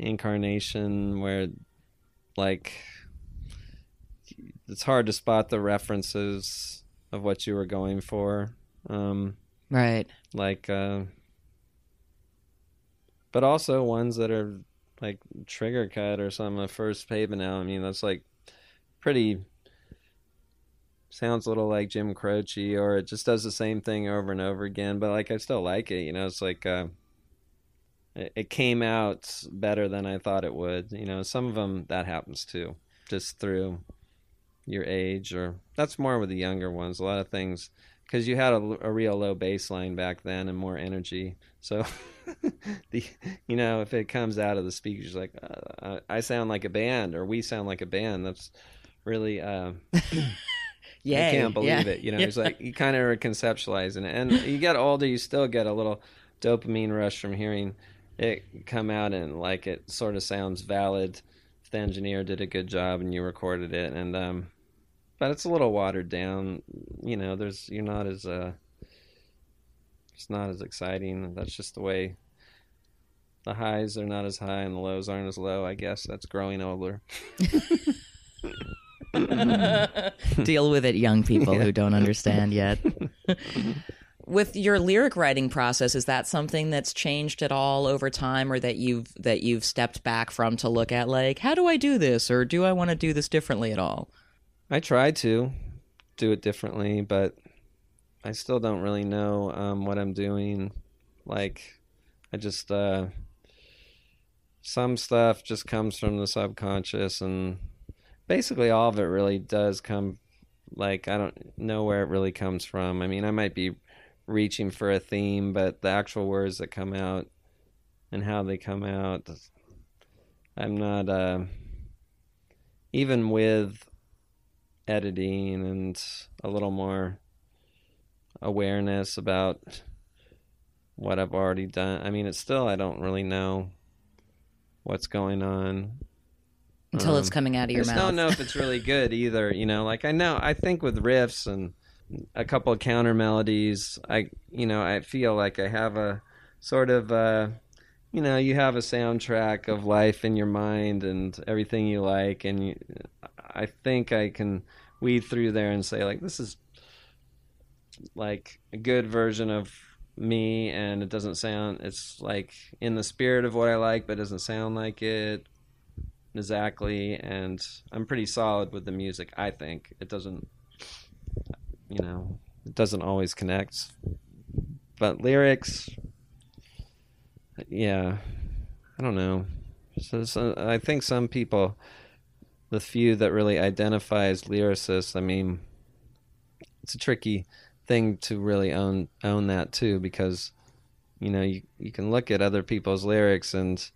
incarnation 0.00 1.20
where 1.20 1.48
like 2.36 2.72
it's 4.68 4.82
hard 4.84 5.06
to 5.06 5.12
spot 5.12 5.48
the 5.48 5.60
references 5.60 6.82
of 7.12 7.22
what 7.22 7.46
you 7.46 7.54
were 7.54 7.66
going 7.66 8.00
for. 8.00 8.50
Um 8.88 9.36
Right. 9.70 10.06
like 10.34 10.68
uh 10.68 11.02
but 13.32 13.44
also 13.44 13.82
ones 13.84 14.16
that 14.16 14.30
are 14.30 14.60
like 15.00 15.18
trigger 15.46 15.88
cut 15.88 16.20
or 16.20 16.30
something 16.30 16.62
a 16.62 16.68
first 16.68 17.08
pavement 17.08 17.40
out 17.40 17.60
i 17.60 17.64
mean 17.64 17.82
that's 17.82 18.02
like 18.02 18.22
pretty 19.00 19.38
sounds 21.08 21.46
a 21.46 21.48
little 21.48 21.68
like 21.68 21.88
jim 21.88 22.14
croce 22.14 22.74
or 22.74 22.96
it 22.98 23.06
just 23.06 23.26
does 23.26 23.42
the 23.44 23.50
same 23.50 23.80
thing 23.80 24.08
over 24.08 24.32
and 24.32 24.40
over 24.40 24.64
again 24.64 24.98
but 24.98 25.10
like 25.10 25.30
i 25.30 25.36
still 25.36 25.62
like 25.62 25.90
it 25.90 26.02
you 26.02 26.12
know 26.12 26.26
it's 26.26 26.42
like 26.42 26.66
uh 26.66 26.86
it, 28.14 28.32
it 28.36 28.50
came 28.50 28.82
out 28.82 29.44
better 29.50 29.88
than 29.88 30.06
i 30.06 30.18
thought 30.18 30.44
it 30.44 30.54
would 30.54 30.90
you 30.92 31.06
know 31.06 31.22
some 31.22 31.46
of 31.46 31.54
them 31.54 31.84
that 31.88 32.06
happens 32.06 32.44
too 32.44 32.74
just 33.08 33.38
through 33.38 33.78
your 34.66 34.84
age 34.84 35.34
or 35.34 35.56
that's 35.74 35.98
more 35.98 36.18
with 36.18 36.28
the 36.28 36.36
younger 36.36 36.70
ones 36.70 37.00
a 37.00 37.04
lot 37.04 37.18
of 37.18 37.28
things 37.28 37.70
because 38.10 38.26
you 38.26 38.34
had 38.34 38.52
a, 38.52 38.78
a 38.80 38.90
real 38.90 39.16
low 39.16 39.36
baseline 39.36 39.94
back 39.94 40.22
then 40.22 40.48
and 40.48 40.58
more 40.58 40.76
energy. 40.76 41.36
So, 41.60 41.84
the 42.90 43.04
you 43.46 43.56
know 43.56 43.82
if 43.82 43.94
it 43.94 44.08
comes 44.08 44.38
out 44.38 44.56
of 44.56 44.64
the 44.64 44.72
speakers 44.72 45.14
like 45.14 45.32
uh, 45.80 46.00
I 46.08 46.20
sound 46.20 46.48
like 46.48 46.64
a 46.64 46.68
band 46.68 47.14
or 47.14 47.24
we 47.24 47.42
sound 47.42 47.68
like 47.68 47.82
a 47.82 47.86
band, 47.86 48.26
that's 48.26 48.50
really 49.04 49.40
uh, 49.40 49.72
Yay, 51.02 51.34
you 51.34 51.40
can't 51.40 51.54
believe 51.54 51.68
yeah. 51.68 51.92
it. 51.92 52.00
You 52.00 52.12
know, 52.12 52.18
it's 52.18 52.36
like 52.36 52.60
you 52.60 52.72
kind 52.72 52.96
of 52.96 53.02
are 53.02 53.16
conceptualizing 53.16 54.04
it, 54.04 54.14
and 54.14 54.32
you 54.32 54.58
get 54.58 54.76
older, 54.76 55.06
you 55.06 55.18
still 55.18 55.46
get 55.46 55.66
a 55.66 55.72
little 55.72 56.02
dopamine 56.40 56.96
rush 56.96 57.20
from 57.20 57.32
hearing 57.32 57.74
it 58.20 58.66
come 58.66 58.90
out, 58.90 59.12
and 59.12 59.40
like 59.40 59.66
it 59.66 59.90
sort 59.90 60.14
of 60.14 60.22
sounds 60.22 60.60
valid. 60.60 61.20
If 61.64 61.70
the 61.70 61.78
engineer 61.78 62.22
did 62.22 62.40
a 62.40 62.46
good 62.46 62.66
job 62.66 63.00
and 63.00 63.12
you 63.12 63.22
recorded 63.22 63.72
it, 63.74 63.92
and 63.92 64.14
um, 64.14 64.46
but 65.18 65.30
it's 65.30 65.44
a 65.44 65.48
little 65.48 65.72
watered 65.72 66.08
down. 66.08 66.62
You 67.02 67.16
know, 67.16 67.34
there's 67.34 67.68
you're 67.68 67.82
not 67.82 68.06
as 68.06 68.26
uh, 68.26 68.52
it's 70.14 70.30
not 70.30 70.50
as 70.50 70.60
exciting. 70.60 71.34
That's 71.34 71.54
just 71.54 71.74
the 71.74 71.80
way. 71.80 72.16
The 73.44 73.54
highs 73.54 73.96
are 73.96 74.04
not 74.04 74.26
as 74.26 74.36
high 74.36 74.62
and 74.62 74.76
the 74.76 74.80
lows 74.80 75.08
aren't 75.08 75.26
as 75.26 75.38
low. 75.38 75.64
I 75.64 75.72
guess 75.72 76.02
that's 76.06 76.26
growing 76.26 76.60
older. 76.60 77.00
Deal 80.44 80.70
with 80.70 80.84
it, 80.84 80.94
young 80.94 81.24
people 81.24 81.54
who 81.54 81.72
don't 81.72 81.94
understand 81.94 82.52
yet. 82.52 82.78
With 84.30 84.54
your 84.54 84.78
lyric 84.78 85.16
writing 85.16 85.48
process, 85.48 85.96
is 85.96 86.04
that 86.04 86.24
something 86.24 86.70
that's 86.70 86.94
changed 86.94 87.42
at 87.42 87.50
all 87.50 87.88
over 87.88 88.08
time, 88.10 88.52
or 88.52 88.60
that 88.60 88.76
you've 88.76 89.12
that 89.14 89.42
you've 89.42 89.64
stepped 89.64 90.04
back 90.04 90.30
from 90.30 90.56
to 90.58 90.68
look 90.68 90.92
at, 90.92 91.08
like, 91.08 91.40
how 91.40 91.56
do 91.56 91.66
I 91.66 91.76
do 91.76 91.98
this, 91.98 92.30
or 92.30 92.44
do 92.44 92.64
I 92.64 92.72
want 92.72 92.90
to 92.90 92.96
do 92.96 93.12
this 93.12 93.28
differently 93.28 93.72
at 93.72 93.80
all? 93.80 94.08
I 94.70 94.78
try 94.78 95.10
to 95.10 95.50
do 96.16 96.30
it 96.30 96.42
differently, 96.42 97.00
but 97.00 97.36
I 98.22 98.30
still 98.30 98.60
don't 98.60 98.82
really 98.82 99.02
know 99.02 99.50
um, 99.50 99.84
what 99.84 99.98
I'm 99.98 100.12
doing. 100.12 100.70
Like, 101.26 101.80
I 102.32 102.36
just 102.36 102.70
uh, 102.70 103.06
some 104.62 104.96
stuff 104.96 105.42
just 105.42 105.66
comes 105.66 105.98
from 105.98 106.18
the 106.18 106.28
subconscious, 106.28 107.20
and 107.20 107.58
basically 108.28 108.70
all 108.70 108.90
of 108.90 108.98
it 109.00 109.02
really 109.02 109.40
does 109.40 109.80
come. 109.80 110.18
Like, 110.72 111.08
I 111.08 111.18
don't 111.18 111.58
know 111.58 111.82
where 111.82 112.04
it 112.04 112.10
really 112.10 112.30
comes 112.30 112.64
from. 112.64 113.02
I 113.02 113.08
mean, 113.08 113.24
I 113.24 113.32
might 113.32 113.56
be 113.56 113.74
reaching 114.26 114.70
for 114.70 114.90
a 114.90 115.00
theme, 115.00 115.52
but 115.52 115.82
the 115.82 115.88
actual 115.88 116.26
words 116.26 116.58
that 116.58 116.68
come 116.68 116.94
out 116.94 117.26
and 118.12 118.24
how 118.24 118.42
they 118.42 118.58
come 118.58 118.84
out, 118.84 119.28
I'm 120.56 120.76
not. 120.76 121.08
Uh, 121.08 121.40
even 122.92 123.30
with 123.30 123.88
editing 124.88 125.64
and 125.66 126.02
a 126.42 126.48
little 126.48 126.70
more 126.72 127.18
awareness 128.42 129.16
about 129.16 129.82
what 130.96 131.18
I've 131.18 131.34
already 131.34 131.66
done. 131.66 132.02
I 132.04 132.10
mean, 132.10 132.26
it's 132.26 132.38
still 132.38 132.66
I 132.66 132.76
don't 132.76 133.00
really 133.00 133.22
know 133.22 133.70
what's 134.82 135.06
going 135.06 135.42
on 135.42 135.92
Until 136.92 137.16
it's 137.18 137.28
Um, 137.28 137.32
coming 137.32 137.56
out 137.56 137.64
of 137.64 137.70
I 137.70 137.74
your 137.74 137.84
just 137.84 137.94
mouth. 137.94 138.02
I 138.02 138.06
don't 138.06 138.16
know 138.16 138.26
if 138.28 138.40
it's 138.40 138.56
really 138.56 138.80
good 138.80 139.12
either. 139.12 139.52
You 139.54 139.66
know, 139.66 139.84
like 139.84 140.04
I 140.04 140.12
know 140.12 140.38
I 140.42 140.54
think 140.54 140.82
with 140.82 141.02
riffs 141.02 141.46
and 141.46 141.74
a 142.34 142.44
couple 142.44 142.72
of 142.72 142.78
counter 142.78 143.14
melodies, 143.14 143.98
I 144.08 144.30
you 144.50 144.66
know 144.66 144.82
I 144.82 145.00
feel 145.00 145.34
like 145.34 145.58
I 145.58 145.68
have 145.68 145.96
a 145.96 146.22
sort 146.60 146.90
of 146.90 147.12
uh, 147.12 147.48
you 148.12 148.22
know 148.22 148.36
you 148.36 148.54
have 148.54 148.76
a 148.76 148.80
soundtrack 148.80 149.68
of 149.68 149.84
life 149.84 150.24
in 150.24 150.36
your 150.36 150.46
mind 150.46 151.04
and 151.04 151.38
everything 151.46 151.86
you 151.86 152.00
like, 152.00 152.44
and 152.44 152.68
you, 152.68 152.76
I 153.54 153.66
think 153.66 154.12
I 154.12 154.30
can 154.30 154.62
weed 155.00 155.20
through 155.20 155.52
there 155.52 155.70
and 155.70 155.84
say 155.84 156.04
like 156.04 156.20
this 156.20 156.40
is 156.40 156.56
like 158.14 158.60
a 158.72 158.76
good 158.76 159.06
version 159.06 159.50
of 159.50 159.70
me 160.16 160.70
and 160.70 161.02
it 161.02 161.08
doesn't 161.08 161.36
sound 161.36 161.80
it's 161.80 162.18
like 162.20 162.52
in 162.80 162.94
the 162.94 163.02
spirit 163.02 163.44
of 163.44 163.54
what 163.54 163.68
I 163.68 163.76
like 163.76 164.06
but 164.06 164.18
doesn't 164.18 164.40
sound 164.40 164.74
like 164.74 165.02
it 165.02 165.46
exactly 166.34 167.14
and 167.14 167.58
i'm 167.90 168.06
pretty 168.06 168.26
solid 168.26 168.72
with 168.72 168.84
the 168.84 168.92
music 168.92 169.32
i 169.36 169.50
think. 169.50 169.94
It 170.00 170.08
doesn't 170.08 170.46
you 171.90 172.02
know 172.02 172.38
it 172.64 172.74
doesn't 172.74 173.02
always 173.02 173.34
connect. 173.34 173.92
But 174.98 175.20
lyrics 175.20 175.88
yeah 177.68 178.16
i 178.98 179.02
don't 179.02 179.14
know. 179.14 179.44
So, 180.00 180.24
so 180.24 180.54
i 180.56 180.78
think 180.78 181.02
some 181.02 181.28
people 181.28 181.76
the 182.70 182.80
few 182.80 183.16
that 183.16 183.32
really 183.32 183.58
identify 183.58 184.26
as 184.26 184.42
lyricists 184.44 185.14
i 185.14 185.20
mean 185.20 185.60
it's 186.82 186.94
a 186.94 186.98
tricky 186.98 187.44
thing 187.86 188.16
to 188.18 188.40
really 188.40 188.72
own 188.72 189.08
own 189.24 189.48
that 189.48 189.72
too 189.72 189.98
because 189.98 190.52
you 191.18 191.28
know 191.28 191.42
you 191.42 191.62
you 191.78 191.92
can 191.92 192.10
look 192.10 192.30
at 192.30 192.40
other 192.40 192.62
people's 192.62 193.04
lyrics 193.04 193.52
and 193.52 193.90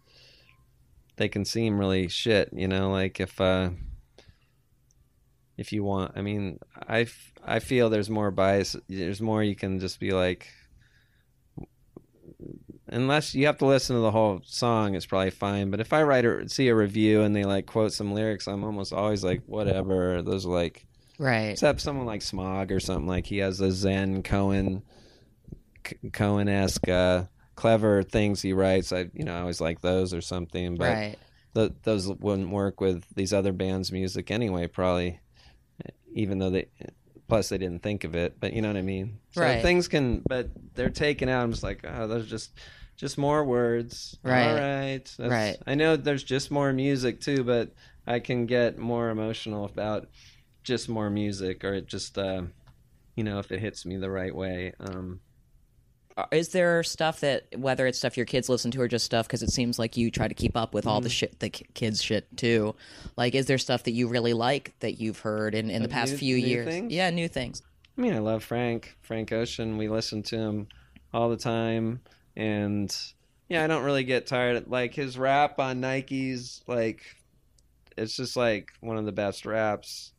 they 1.17 1.29
can 1.29 1.45
seem 1.45 1.79
really 1.79 2.09
shit, 2.09 2.51
you 2.53 2.69
know, 2.69 2.91
like 2.91 3.21
if 3.21 3.41
uh 3.41 3.71
if 5.57 5.73
you 5.73 5.85
want. 5.85 6.13
I 6.17 6.23
mean, 6.23 6.59
I 6.89 7.03
f- 7.03 7.33
I 7.45 7.59
feel 7.59 7.91
there's 7.91 8.11
more 8.11 8.31
bias 8.31 8.77
there's 8.89 9.21
more 9.21 9.43
you 9.43 9.55
can 9.55 9.79
just 9.79 10.01
be 10.01 10.13
like 10.13 10.49
unless 12.89 13.35
you 13.35 13.47
have 13.47 13.59
to 13.59 13.67
listen 13.67 13.97
to 13.97 14.01
the 14.01 14.11
whole 14.11 14.41
song 14.45 14.95
it's 14.95 15.07
probably 15.07 15.31
fine. 15.31 15.71
But 15.71 15.81
if 15.81 15.93
i 15.93 16.03
write 16.03 16.25
or 16.25 16.49
see 16.49 16.69
a 16.69 16.75
review 16.75 17.23
and 17.23 17.35
they 17.35 17.45
like 17.45 17.67
quote 17.67 17.93
some 17.93 18.15
lyrics 18.15 18.47
i'm 18.47 18.65
almost 18.65 18.93
always 18.93 19.23
like 19.25 19.43
whatever. 19.47 20.23
Those 20.23 20.47
are 20.47 20.53
like 20.53 20.87
right. 21.19 21.51
except 21.51 21.81
someone 21.81 22.07
like 22.07 22.23
smog 22.23 22.73
or 22.73 22.81
something 22.81 23.07
like 23.07 23.27
he 23.27 23.39
has 23.39 23.61
a 23.61 23.71
zen 23.71 24.23
cohen 24.23 24.83
cohen-esque 26.13 26.89
uh, 26.89 27.25
clever 27.57 28.03
things 28.03 28.41
he 28.41 28.55
writes. 28.55 28.93
I 28.93 29.11
you 29.13 29.25
know 29.25 29.37
i 29.37 29.41
always 29.41 29.61
like 29.61 29.81
those 29.81 30.15
or 30.15 30.21
something. 30.21 30.77
But 30.77 30.93
right. 30.93 31.19
th- 31.55 31.73
those 31.83 32.09
wouldn't 32.09 32.51
work 32.51 32.81
with 32.81 33.05
these 33.15 33.33
other 33.33 33.53
bands 33.53 33.93
music 33.93 34.31
anyway 34.31 34.67
probably 34.67 35.21
even 36.15 36.39
though 36.39 36.51
they 36.51 36.67
plus 37.29 37.49
they 37.51 37.59
didn't 37.59 37.83
think 37.83 38.05
of 38.05 38.15
it 38.15 38.39
but 38.41 38.53
you 38.53 38.61
know 38.63 38.69
what 38.69 38.77
i 38.77 38.83
mean 38.83 39.19
so 39.33 39.41
Right. 39.43 39.63
things 39.63 39.89
can 39.89 40.21
but 40.21 40.51
they're 40.75 40.91
taken 40.91 41.29
out 41.29 41.43
i'm 41.43 41.51
just 41.53 41.63
like 41.63 41.81
oh 41.85 42.07
those 42.07 42.25
are 42.27 42.29
just 42.29 42.59
just 42.97 43.19
more 43.19 43.45
words 43.45 44.17
Right. 44.23 44.47
all 44.49 44.55
right 44.55 45.15
Right. 45.19 45.57
i 45.67 45.75
know 45.75 45.97
there's 45.97 46.25
just 46.25 46.51
more 46.51 46.73
music 46.73 47.21
too 47.21 47.43
but 47.45 47.75
i 48.07 48.19
can 48.21 48.47
get 48.47 48.79
more 48.79 49.11
emotional 49.11 49.65
about 49.65 50.09
just 50.63 50.89
more 50.89 51.11
music 51.11 51.65
or 51.65 51.75
it 51.75 51.87
just 51.87 52.17
uh 52.19 52.43
you 53.17 53.25
know 53.25 53.39
if 53.39 53.51
it 53.53 53.61
hits 53.61 53.85
me 53.85 53.97
the 53.97 54.11
right 54.11 54.35
way 54.35 54.73
um 54.81 55.21
Is 56.31 56.51
there 56.51 56.83
stuff 56.85 57.21
that 57.21 57.47
whether 57.57 57.87
it's 57.89 57.99
stuff 57.99 58.17
your 58.17 58.27
kids 58.27 58.49
listen 58.49 58.71
to 58.73 58.81
or 58.81 58.87
just 58.89 59.05
stuff 59.05 59.27
because 59.27 59.43
it 59.43 59.51
seems 59.51 59.81
like 59.81 59.97
you 59.97 60.13
try 60.13 60.29
to 60.29 60.35
keep 60.35 60.57
up 60.57 60.73
with 60.73 60.87
all 60.87 61.01
Mm. 61.01 61.05
the 61.05 61.09
shit 61.09 61.41
the 61.41 61.51
ki- 61.51 61.67
kids 61.75 62.01
shit 62.03 62.37
too? 62.37 62.77
Like, 63.17 63.35
is 63.35 63.47
there 63.47 63.59
stuff 63.59 63.83
that 63.85 63.91
you 63.93 64.07
really 64.07 64.33
like 64.33 64.79
that 64.79 65.01
you've 65.01 65.19
heard 65.19 65.57
in, 65.57 65.71
in 65.71 65.83
the 65.83 65.89
past 65.89 66.13
new- 66.13 66.19
few 66.19 66.37
new 66.37 66.47
years? 66.47 66.67
things? 66.69 66.93
Yeah, 66.93 67.11
new 67.11 67.27
things. 67.27 67.63
I 67.99 68.01
mean, 68.01 68.15
I 68.15 68.19
love 68.21 68.45
Frank, 68.45 68.97
Frank 69.03 69.33
Ocean. 69.33 69.77
We 69.77 69.89
listen 69.89 70.23
to 70.25 70.37
him 70.39 70.69
all 71.13 71.31
the 71.31 71.37
time, 71.37 72.01
and 72.37 72.97
yeah, 73.49 73.65
I 73.65 73.67
don't 73.67 73.83
really 73.85 74.05
get 74.05 74.27
tired. 74.29 74.69
Like 74.69 74.95
his 74.95 75.19
rap 75.19 75.59
on 75.59 75.81
Nikes, 75.81 76.61
like 76.69 77.03
it's 77.97 78.15
just 78.17 78.37
like 78.37 78.71
one 78.81 78.99
of 78.99 79.05
the 79.05 79.13
best 79.13 79.47
raps 79.47 80.13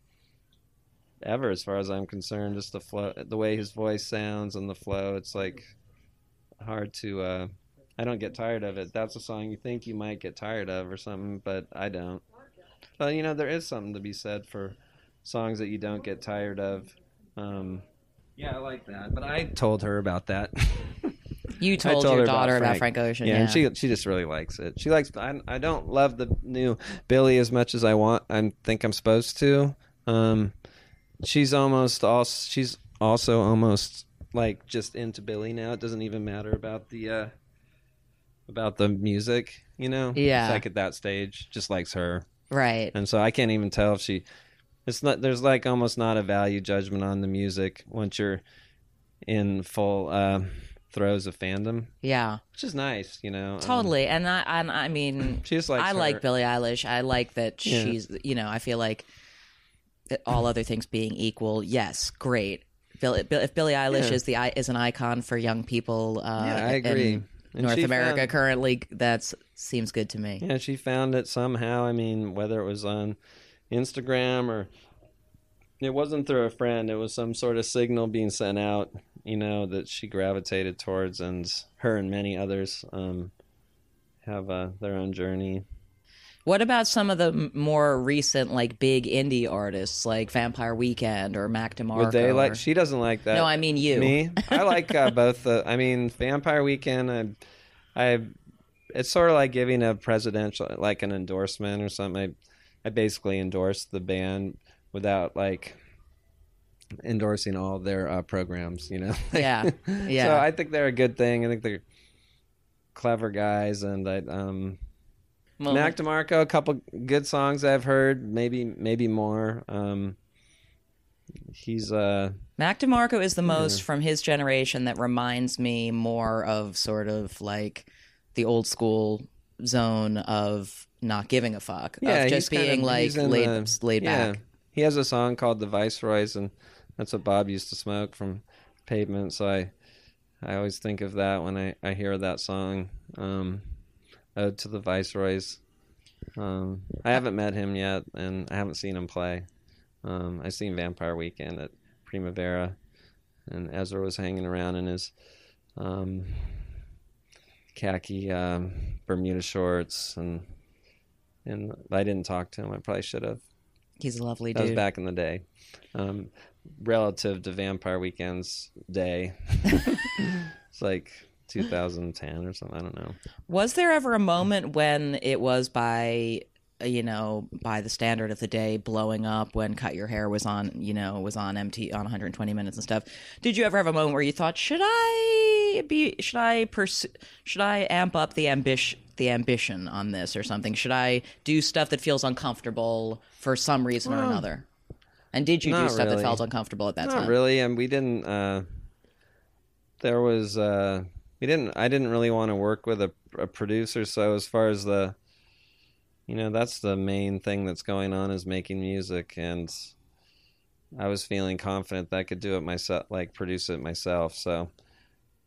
ever, 1.24 1.50
as 1.50 1.64
far 1.64 1.78
as 1.78 1.90
I'm 1.90 2.06
concerned. 2.06 2.56
Just 2.56 2.74
the 2.74 2.82
flow, 2.82 3.14
the 3.16 3.38
way 3.38 3.56
his 3.56 3.72
voice 3.72 4.06
sounds, 4.06 4.56
and 4.58 4.70
the 4.70 4.76
flow. 4.76 5.16
It's 5.16 5.34
like 5.36 5.64
hard 6.64 6.94
to. 6.96 7.22
uh 7.22 7.48
I 7.98 8.04
don't 8.04 8.20
get 8.20 8.36
tired 8.36 8.64
of 8.64 8.78
it. 8.78 8.92
That's 8.92 9.16
a 9.16 9.22
song 9.22 9.50
you 9.50 9.58
think 9.58 9.88
you 9.88 9.96
might 9.96 10.20
get 10.20 10.36
tired 10.36 10.70
of 10.70 10.92
or 10.92 10.98
something, 10.98 11.40
but 11.40 11.68
I 11.72 11.88
don't. 11.88 12.22
Well, 13.00 13.10
you 13.10 13.24
know, 13.24 13.34
there 13.34 13.48
is 13.48 13.66
something 13.68 13.94
to 13.94 14.02
be 14.02 14.12
said 14.12 14.46
for 14.46 14.76
songs 15.24 15.60
that 15.60 15.68
you 15.68 15.78
don't 15.78 16.04
get 16.04 16.22
tired 16.22 16.60
of. 16.60 16.94
Um, 17.38 17.82
yeah, 18.36 18.56
I 18.56 18.60
like 18.60 18.86
that. 18.88 19.16
But 19.16 19.24
I 19.24 19.46
told 19.46 19.84
her 19.84 19.98
about 19.98 20.28
that. 20.28 20.52
You 21.60 21.78
told, 21.78 22.04
told 22.04 22.18
your 22.18 22.20
her 22.22 22.26
daughter 22.26 22.58
about 22.58 22.78
Frank, 22.78 22.98
Ocean. 22.98 23.28
Yeah, 23.28 23.38
and 23.38 23.50
she 23.50 23.70
she 23.76 23.88
just 23.88 24.06
really 24.06 24.26
likes 24.26 24.60
it. 24.60 24.80
She 24.80 24.90
likes. 24.90 25.10
I, 25.16 25.40
I 25.48 25.58
don't 25.58 25.88
love 25.88 26.18
the 26.18 26.36
new 26.44 26.78
Billie 27.08 27.38
as 27.38 27.52
much 27.52 27.74
as 27.76 27.84
I 27.84 27.94
want. 27.94 28.24
I 28.30 28.52
think 28.64 28.84
I'm 28.84 28.92
supposed 28.92 29.38
to. 29.40 29.76
Um, 30.06 30.54
she's 31.24 31.54
almost 31.54 32.04
all. 32.04 32.26
She's 32.26 32.78
also 33.00 33.42
almost 33.42 34.06
like 34.36 34.66
just 34.66 34.96
into 34.96 35.22
Billie 35.22 35.54
now. 35.54 35.74
It 35.74 35.80
doesn't 35.80 36.02
even 36.02 36.26
matter 36.26 36.52
about 36.52 36.90
the 36.90 37.10
uh, 37.10 37.26
about 38.48 38.78
the 38.78 38.90
music. 38.90 39.64
You 39.78 39.90
know. 39.90 40.14
Yeah. 40.16 40.46
It's 40.46 40.52
like 40.52 40.66
at 40.66 40.76
that 40.76 40.96
stage, 40.96 41.50
just 41.50 41.70
likes 41.70 41.94
her 41.94 42.24
right. 42.50 42.92
and 42.94 43.10
so 43.10 43.20
I 43.20 43.32
can't 43.32 43.52
even 43.52 43.70
tell 43.70 43.94
if 43.94 44.02
she. 44.02 44.24
It's 44.86 45.02
not. 45.02 45.22
There's 45.22 45.42
like 45.42 45.66
almost 45.66 45.98
not 45.98 46.18
a 46.18 46.22
value 46.22 46.62
judgment 46.62 47.04
on 47.04 47.22
the 47.22 47.28
music 47.28 47.84
once 47.88 48.20
you're 48.20 48.42
in 49.28 49.64
full 49.64 50.10
uh, 50.10 50.42
throes 50.92 51.26
of 51.28 51.40
fandom, 51.40 51.88
Yeah, 52.02 52.38
which 52.52 52.64
is 52.64 52.76
nice, 52.76 53.20
you 53.24 53.32
know. 53.32 53.56
Um, 53.56 53.60
totally. 53.62 54.06
And 54.06 54.28
I, 54.28 54.44
and 54.46 54.72
I 54.72 54.88
mean, 54.88 55.42
she 55.44 55.56
just 55.56 55.70
likes. 55.70 55.84
I 55.84 55.90
her. 55.90 55.94
like 55.96 56.22
Billie 56.22 56.44
Eilish. 56.44 56.86
I 56.86 57.02
like 57.02 57.34
that 57.34 57.66
Yeah. 57.66 57.84
she's, 57.84 58.08
you 58.24 58.36
know, 58.36 58.48
I 58.48 58.60
feel 58.60 58.78
like 58.78 59.06
all 60.26 60.46
other 60.46 60.64
things 60.64 60.86
being 60.86 61.14
equal, 61.14 61.64
yes, 61.64 62.12
great. 62.12 62.64
If 63.02 63.54
Billie 63.54 63.74
Eilish 63.74 64.10
Yeah. 64.10 64.16
is 64.16 64.24
the 64.24 64.36
is 64.58 64.70
an 64.70 64.76
icon 64.76 65.22
for 65.22 65.38
young 65.38 65.64
people, 65.64 66.22
uh, 66.24 66.46
Yeah, 66.46 66.68
I 66.68 66.72
agree. 66.74 67.22
And 67.54 67.64
North 67.64 67.78
America 67.78 68.18
found- 68.18 68.30
currently, 68.30 68.82
that 68.92 69.32
seems 69.54 69.92
good 69.92 70.10
to 70.10 70.20
me. 70.20 70.40
Yeah, 70.42 70.58
she 70.58 70.76
found 70.76 71.16
it 71.16 71.28
somehow. 71.28 71.86
I 71.86 71.94
mean, 71.94 72.36
whether 72.36 72.60
it 72.60 72.66
was 72.66 72.84
on 72.84 73.16
Instagram 73.72 74.50
or 74.50 74.68
it 75.80 75.94
wasn't 75.94 76.28
through 76.28 76.44
a 76.44 76.50
friend. 76.50 76.90
It 76.90 76.96
was 76.96 77.14
some 77.14 77.34
sort 77.34 77.58
of 77.58 77.66
signal 77.66 78.08
being 78.08 78.30
sent 78.30 78.58
out, 78.60 78.92
you 79.24 79.38
know, 79.38 79.66
that 79.68 79.88
she 79.88 80.08
gravitated 80.08 80.80
towards, 80.80 81.20
and 81.22 81.50
her 81.78 81.96
and 81.98 82.10
many 82.10 82.38
others 82.38 82.84
um, 82.92 83.32
have 84.22 84.50
uh, 84.50 84.70
their 84.82 84.96
own 84.96 85.14
journey. 85.14 85.64
What 86.46 86.62
about 86.62 86.88
some 86.88 87.10
of 87.10 87.18
the 87.18 87.50
more 87.56 88.00
recent, 88.00 88.54
like 88.54 88.78
big 88.78 89.06
indie 89.06 89.52
artists, 89.52 90.06
like 90.06 90.30
Vampire 90.30 90.76
Weekend 90.76 91.36
or 91.36 91.50
Mac 91.50 91.76
DeMarco? 91.76 91.98
Would 91.98 92.12
they 92.12 92.32
like? 92.32 92.52
or- 92.52 92.56
She 92.56 92.76
doesn't 92.76 93.00
like 93.00 93.24
that. 93.24 93.34
No, 93.36 93.44
I 93.44 93.58
mean 93.58 93.78
you. 93.78 94.00
Me, 94.00 94.30
I 94.50 94.62
like 94.62 94.94
uh, 94.94 95.10
both. 95.12 95.44
The 95.44 95.64
I 95.66 95.76
mean, 95.76 96.10
Vampire 96.12 96.62
Weekend. 96.62 97.12
I, 97.12 97.30
I, 97.96 98.20
it's 98.94 99.10
sort 99.10 99.30
of 99.32 99.34
like 99.34 99.54
giving 99.54 99.82
a 99.82 99.96
presidential, 99.96 100.68
like 100.78 101.02
an 101.02 101.12
endorsement 101.12 101.82
or 101.82 101.90
something. 101.90 102.36
I, 102.86 102.88
I 102.88 102.92
basically 102.92 103.40
endorsed 103.40 103.92
the 103.92 104.00
band 104.00 104.58
without 104.92 105.36
like 105.36 105.76
endorsing 107.04 107.56
all 107.56 107.80
their 107.80 108.08
uh, 108.08 108.22
programs. 108.22 108.92
You 108.92 109.00
know. 109.00 109.16
Yeah, 109.34 109.72
yeah. 110.08 110.26
So 110.28 110.38
I 110.38 110.52
think 110.52 110.70
they're 110.70 110.86
a 110.86 110.92
good 110.92 111.18
thing. 111.18 111.44
I 111.44 111.50
think 111.50 111.64
they're 111.64 111.82
clever 112.94 113.32
guys, 113.32 113.82
and 113.82 114.08
I 114.08 114.18
um. 114.20 114.78
Well, 115.60 115.74
Mac 115.74 115.96
DeMarco, 115.96 116.42
a 116.42 116.46
couple 116.46 116.82
good 117.06 117.26
songs 117.26 117.64
I've 117.64 117.86
heard, 117.86 118.28
maybe 118.28 118.66
maybe 118.66 119.08
more. 119.08 119.64
Um, 119.70 120.18
he's 121.54 121.92
uh 121.92 122.32
Mac 122.58 122.80
DeMarco 122.80 123.22
is 123.24 123.34
the 123.36 123.42
most 123.42 123.82
from 123.82 124.02
his 124.02 124.22
generation 124.22 124.86
that 124.86 125.00
reminds 125.00 125.58
me 125.60 125.92
more 125.92 126.44
of 126.46 126.78
sort 126.78 127.08
of 127.08 127.40
like 127.42 127.86
the 128.36 128.46
old 128.46 128.68
school 128.68 129.22
zone 129.66 130.18
of 130.18 130.88
not 131.02 131.28
giving 131.28 131.56
a 131.56 131.60
fuck, 131.60 131.98
yeah, 132.02 132.24
of 132.24 132.30
just 132.30 132.52
he's 132.52 132.58
kind 132.60 132.68
being 132.70 132.80
of- 132.82 132.86
like 132.86 133.16
laid 133.16 133.48
the- 133.66 133.80
laid 133.86 134.04
yeah. 134.04 134.32
back. 134.34 134.40
He 134.72 134.82
has 134.82 134.98
a 134.98 135.06
song 135.06 135.36
called 135.38 135.62
"The 135.62 135.68
Viceroys," 135.68 136.36
and 136.36 136.52
that's 136.98 137.14
what 137.14 137.24
Bob 137.24 137.48
used 137.48 137.70
to 137.70 137.76
smoke 137.76 138.14
from 138.14 138.42
Pavement. 138.86 139.32
So 139.34 139.48
I 139.48 139.72
I 140.44 140.56
always 140.56 140.80
think 140.80 141.00
of 141.00 141.14
that 141.14 141.44
when 141.44 141.58
I 141.58 141.76
I 141.82 141.94
hear 141.94 142.18
that 142.18 142.42
song. 142.42 142.90
Um, 143.18 143.62
Ode 144.38 144.58
to 144.60 144.68
the 144.68 144.80
Viceroys. 144.80 145.60
Um, 146.38 146.82
I 147.04 147.12
haven't 147.12 147.36
met 147.36 147.54
him 147.54 147.76
yet, 147.76 148.04
and 148.14 148.50
I 148.52 148.56
haven't 148.56 148.76
seen 148.76 148.96
him 148.96 149.08
play. 149.08 149.44
Um, 150.04 150.42
I 150.44 150.50
seen 150.50 150.76
Vampire 150.76 151.16
Weekend 151.16 151.60
at 151.60 151.72
Primavera, 152.06 152.76
and 153.50 153.74
Ezra 153.74 154.02
was 154.02 154.18
hanging 154.18 154.46
around 154.46 154.76
in 154.76 154.88
his 154.88 155.12
um, 155.78 156.26
khaki 157.76 158.32
um, 158.32 158.72
Bermuda 159.08 159.42
shorts, 159.42 160.18
and 160.18 160.42
and 161.46 161.74
I 161.92 162.04
didn't 162.04 162.26
talk 162.26 162.52
to 162.52 162.64
him. 162.64 162.72
I 162.72 162.78
probably 162.78 163.04
should 163.04 163.24
have. 163.24 163.40
He's 164.00 164.20
a 164.20 164.24
lovely 164.24 164.52
That 164.54 164.62
was 164.62 164.70
dude. 164.72 164.76
back 164.76 164.98
in 164.98 165.06
the 165.06 165.12
day, 165.12 165.44
um, 165.94 166.30
relative 166.84 167.44
to 167.44 167.52
Vampire 167.52 168.00
Weekend's 168.00 168.72
day. 168.92 169.34
it's 169.64 170.82
like 170.82 171.12
2010 171.48 172.46
or 172.46 172.54
something. 172.54 172.78
I 172.78 172.82
don't 172.82 172.96
know. 172.96 173.14
Was 173.48 173.74
there 173.74 173.92
ever 173.92 174.14
a 174.14 174.20
moment 174.20 174.76
when 174.76 175.20
it 175.22 175.40
was 175.40 175.70
by 175.70 176.42
you 176.84 177.04
know 177.04 177.48
by 177.64 177.80
the 177.80 177.90
standard 177.90 178.32
of 178.32 178.40
the 178.40 178.48
day 178.48 178.76
blowing 178.76 179.26
up 179.26 179.56
when 179.56 179.76
cut 179.76 179.96
your 179.96 180.08
hair 180.08 180.28
was 180.28 180.46
on 180.46 180.70
you 180.76 180.94
know 180.94 181.22
was 181.22 181.38
on 181.38 181.56
mt 181.56 181.90
on 181.94 182.02
120 182.02 182.54
minutes 182.54 182.76
and 182.76 182.84
stuff 182.84 183.06
did 183.42 183.56
you 183.56 183.64
ever 183.64 183.78
have 183.78 183.88
a 183.88 183.94
moment 183.94 184.12
where 184.12 184.22
you 184.22 184.34
thought 184.34 184.58
should 184.58 184.82
i 184.84 185.84
be 185.88 186.18
should 186.20 186.38
i 186.38 186.66
pursue 186.66 187.08
should 187.46 187.62
i 187.62 187.88
amp 187.90 188.14
up 188.14 188.34
the 188.34 188.50
ambition 188.50 189.00
the 189.16 189.30
ambition 189.30 189.88
on 189.88 190.12
this 190.12 190.36
or 190.36 190.44
something 190.44 190.74
should 190.74 190.92
i 190.92 191.22
do 191.46 191.62
stuff 191.62 191.88
that 191.92 192.02
feels 192.02 192.26
uncomfortable 192.26 193.24
for 193.40 193.56
some 193.56 193.88
reason 193.88 194.12
or 194.12 194.22
another 194.22 194.66
and 195.36 195.46
did 195.46 195.66
you 195.66 195.74
do 195.74 195.90
stuff 195.90 196.08
that 196.08 196.22
felt 196.22 196.40
uncomfortable 196.40 196.88
at 196.88 196.96
that 196.96 197.08
Not 197.10 197.14
time 197.20 197.28
really, 197.28 197.60
and 197.60 197.78
we 197.78 197.88
didn't. 197.88 198.26
Uh, 198.26 198.64
there 200.00 200.22
was 200.22 200.58
uh, 200.58 201.04
we 201.40 201.48
didn't. 201.48 201.76
I 201.76 201.88
didn't 201.88 202.10
really 202.10 202.32
want 202.32 202.50
to 202.50 202.56
work 202.56 202.86
with 202.86 203.02
a, 203.02 203.12
a 203.38 203.48
producer. 203.48 204.06
So 204.06 204.36
as 204.36 204.48
far 204.48 204.70
as 204.70 204.86
the, 204.86 205.16
you 206.28 206.36
know, 206.36 206.50
that's 206.50 206.80
the 206.80 206.96
main 206.96 207.40
thing 207.40 207.66
that's 207.66 207.82
going 207.82 208.14
on 208.14 208.32
is 208.32 208.46
making 208.46 208.80
music, 208.80 209.34
and 209.38 209.70
I 210.98 211.08
was 211.08 211.26
feeling 211.26 211.58
confident 211.58 212.10
that 212.10 212.18
I 212.18 212.24
could 212.24 212.40
do 212.40 212.56
it 212.56 212.62
myself, 212.62 213.06
like 213.10 213.34
produce 213.34 213.70
it 213.70 213.82
myself. 213.82 214.36
So 214.36 214.70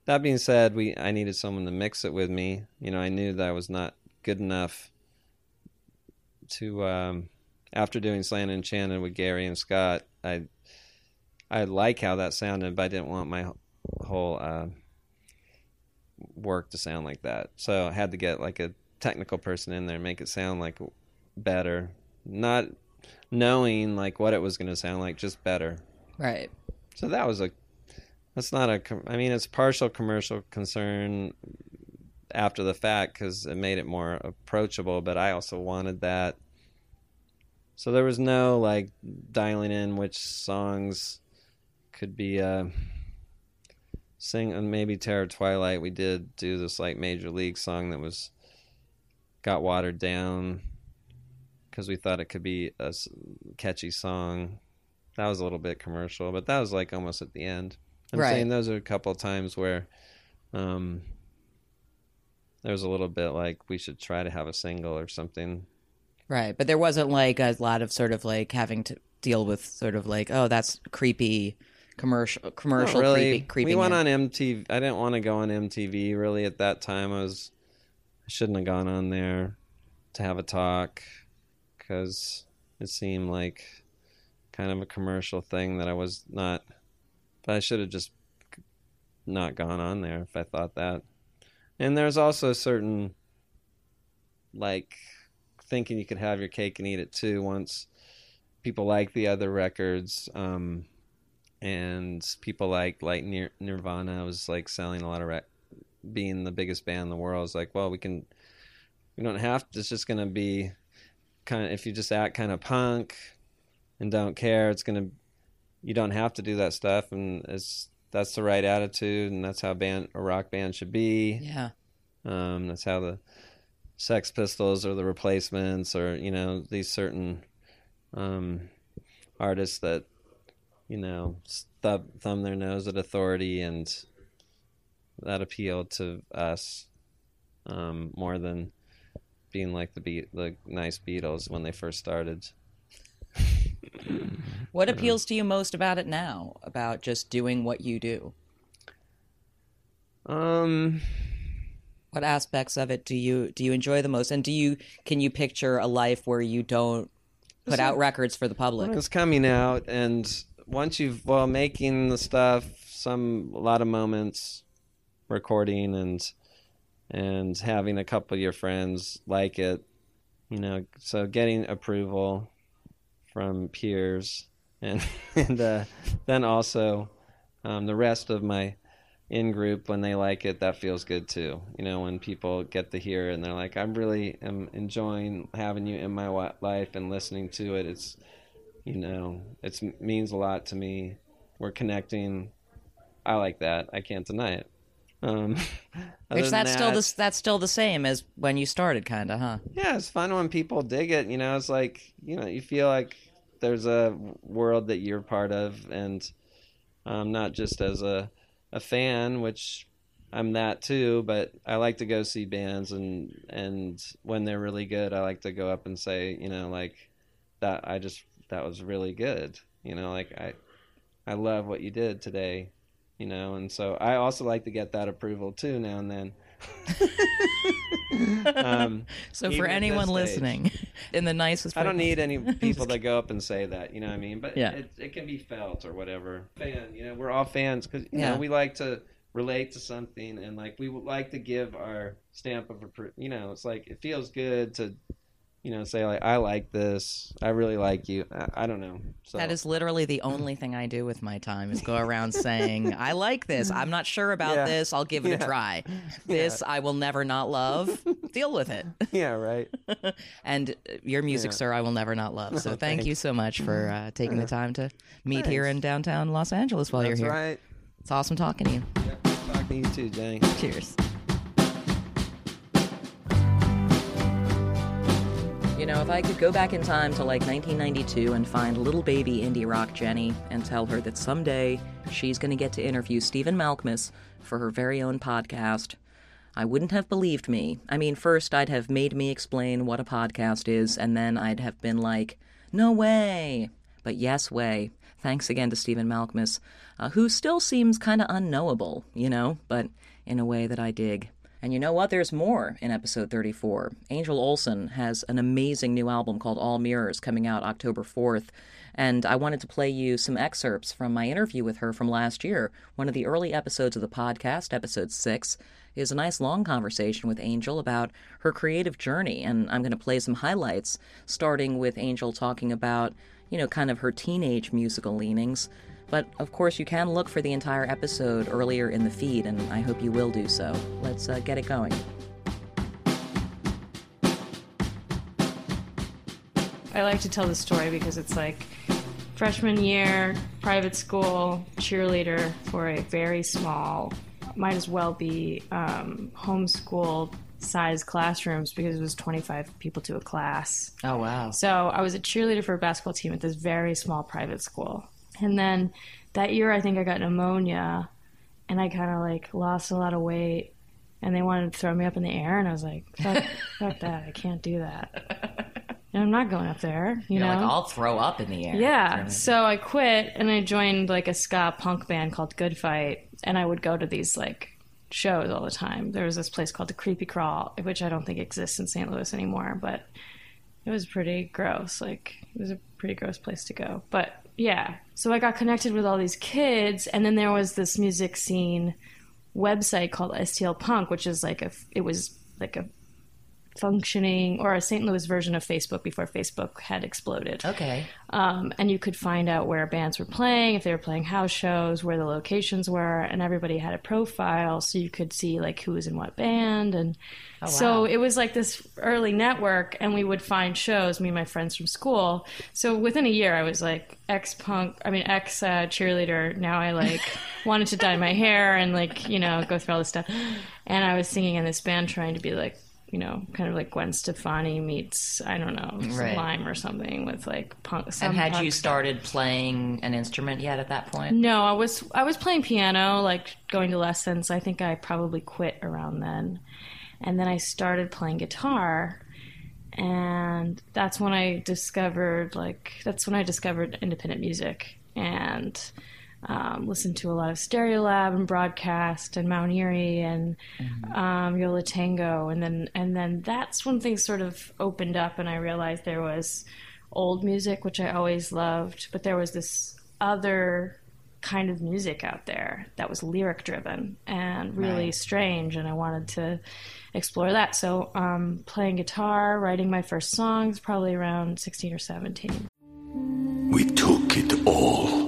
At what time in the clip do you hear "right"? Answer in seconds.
26.19-26.51, 58.21-58.31, 66.29-66.57, 118.43-118.65, 259.33-259.69, 267.49-267.61, 426.15-426.31, 465.07-465.15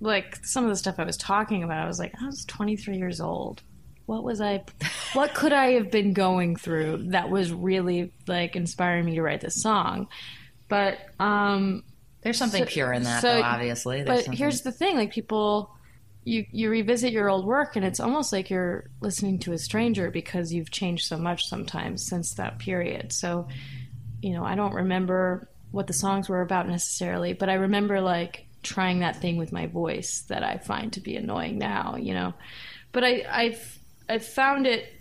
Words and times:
Like 0.00 0.44
some 0.44 0.64
of 0.64 0.70
the 0.70 0.76
stuff 0.76 0.96
I 0.98 1.04
was 1.04 1.16
talking 1.16 1.62
about, 1.62 1.78
I 1.78 1.86
was 1.86 1.98
like, 1.98 2.14
I 2.20 2.26
was 2.26 2.44
23 2.46 2.96
years 2.96 3.20
old. 3.20 3.62
What 4.06 4.24
was 4.24 4.40
I, 4.40 4.64
what 5.12 5.34
could 5.34 5.52
I 5.52 5.72
have 5.72 5.90
been 5.90 6.14
going 6.14 6.56
through 6.56 7.10
that 7.10 7.30
was 7.30 7.52
really 7.52 8.12
like 8.26 8.56
inspiring 8.56 9.04
me 9.04 9.14
to 9.16 9.22
write 9.22 9.40
this 9.40 9.60
song? 9.62 10.08
But, 10.68 10.98
um, 11.20 11.84
There's 12.22 12.38
something 12.38 12.64
So- 12.64 12.70
pure 12.70 12.92
in 12.92 13.02
that, 13.04 13.22
so- 13.22 13.36
though. 13.36 13.42
Obviously, 13.42 13.98
There's 14.02 14.08
but 14.08 14.24
something- 14.24 14.38
here's 14.38 14.62
the 14.62 14.72
thing 14.72 14.96
like 14.96 15.12
people, 15.12 15.70
you, 16.24 16.44
you 16.52 16.70
revisit 16.70 17.12
your 17.12 17.28
old 17.30 17.46
work 17.46 17.76
and 17.76 17.84
it's 17.84 18.00
almost 18.00 18.32
like 18.32 18.50
you're 18.50 18.90
listening 19.00 19.38
to 19.40 19.52
a 19.52 19.58
stranger 19.58 20.10
because 20.10 20.52
you've 20.52 20.70
changed 20.70 21.06
so 21.06 21.16
much 21.16 21.46
sometimes 21.46 22.06
since 22.06 22.34
that 22.34 22.58
period. 22.58 23.12
So, 23.12 23.48
you 24.22 24.32
know, 24.34 24.44
I 24.44 24.54
don't 24.54 24.74
remember 24.74 25.48
what 25.70 25.86
the 25.86 25.92
songs 25.94 26.28
were 26.28 26.40
about 26.42 26.66
necessarily, 26.68 27.32
but 27.32 27.48
I 27.48 27.54
remember 27.54 28.00
like 28.00 28.46
trying 28.62 29.00
that 29.00 29.20
thing 29.20 29.36
with 29.36 29.52
my 29.52 29.66
voice 29.66 30.24
that 30.28 30.42
I 30.42 30.58
find 30.58 30.92
to 30.94 31.00
be 31.00 31.16
annoying 31.16 31.58
now, 31.58 31.96
you 31.96 32.14
know. 32.14 32.34
But 32.92 33.04
I 33.04 33.24
I've 33.30 33.78
I've 34.08 34.24
found 34.24 34.66
it 34.66 34.92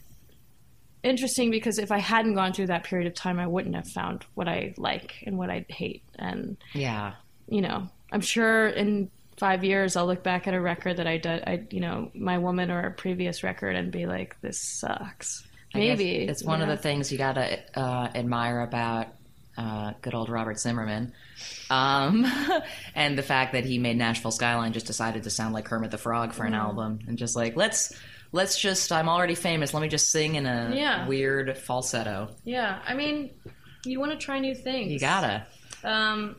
interesting 1.04 1.50
because 1.50 1.80
if 1.80 1.92
I 1.92 2.00
hadn't 2.00 2.36
gone 2.36 2.54
through 2.54 2.68
that 2.68 2.84
period 2.84 3.08
of 3.08 3.14
time 3.14 3.40
I 3.40 3.48
wouldn't 3.48 3.76
have 3.76 3.88
found 3.88 4.26
what 4.36 4.48
I 4.48 4.74
like 4.78 5.24
and 5.26 5.38
what 5.38 5.50
I 5.50 5.66
hate 5.70 6.04
and 6.18 6.58
yeah. 6.74 7.14
you 7.48 7.62
know, 7.62 7.88
I'm 8.12 8.22
sure 8.22 8.68
in 8.68 9.10
five 9.38 9.64
years 9.64 9.96
I'll 9.96 10.06
look 10.06 10.24
back 10.24 10.48
at 10.48 10.54
a 10.54 10.60
record 10.60 10.98
that 10.98 11.08
I 11.08 11.18
did, 11.18 11.44
I, 11.48 11.66
you 11.72 11.80
know, 11.80 12.12
my 12.14 12.38
woman 12.38 12.70
or 12.70 12.86
a 12.86 12.92
previous 12.92 13.44
record 13.44 13.76
and 13.76 13.92
be 13.92 14.06
like, 14.06 14.40
this 14.42 14.60
sucks. 14.60 15.48
Maybe 15.74 16.16
it's 16.16 16.44
one 16.44 16.60
you 16.60 16.64
of 16.64 16.70
the 16.70 16.78
things 16.78 17.12
you 17.12 17.18
gotta 17.18 17.60
uh, 17.80 18.10
admire 18.16 18.62
about 18.62 19.08
uh, 19.60 19.94
good 20.02 20.14
old 20.14 20.30
Robert 20.30 20.58
Zimmerman, 20.60 21.12
um, 21.70 22.26
and 22.96 23.18
the 23.18 23.24
fact 23.24 23.52
that 23.54 23.66
he 23.66 23.78
made 23.78 23.98
Nashville 23.98 24.32
Skyline 24.32 24.72
just 24.74 24.86
decided 24.88 25.24
to 25.24 25.30
sound 25.30 25.54
like 25.54 25.66
Kermit 25.66 25.92
the 25.92 25.98
Frog 25.98 26.34
for 26.34 26.46
an 26.46 26.54
Mm. 26.54 26.58
album, 26.60 27.00
and 27.08 27.18
just 27.18 27.36
like 27.36 27.56
let's 27.58 27.94
let's 28.32 28.58
just 28.60 28.92
I'm 28.92 29.10
already 29.10 29.36
famous, 29.36 29.74
let 29.74 29.82
me 29.82 29.90
just 29.90 30.12
sing 30.12 30.36
in 30.36 30.46
a 30.46 30.72
Yeah. 30.76 31.08
weird 31.08 31.58
falsetto. 31.58 32.30
Yeah, 32.46 32.80
I 32.88 32.94
mean, 32.94 33.32
you 33.86 34.00
want 34.00 34.12
to 34.12 34.18
try 34.18 34.40
new 34.40 34.56
things. 34.56 34.92
You 34.92 35.00
gotta. 35.00 35.46
Um, 35.84 36.38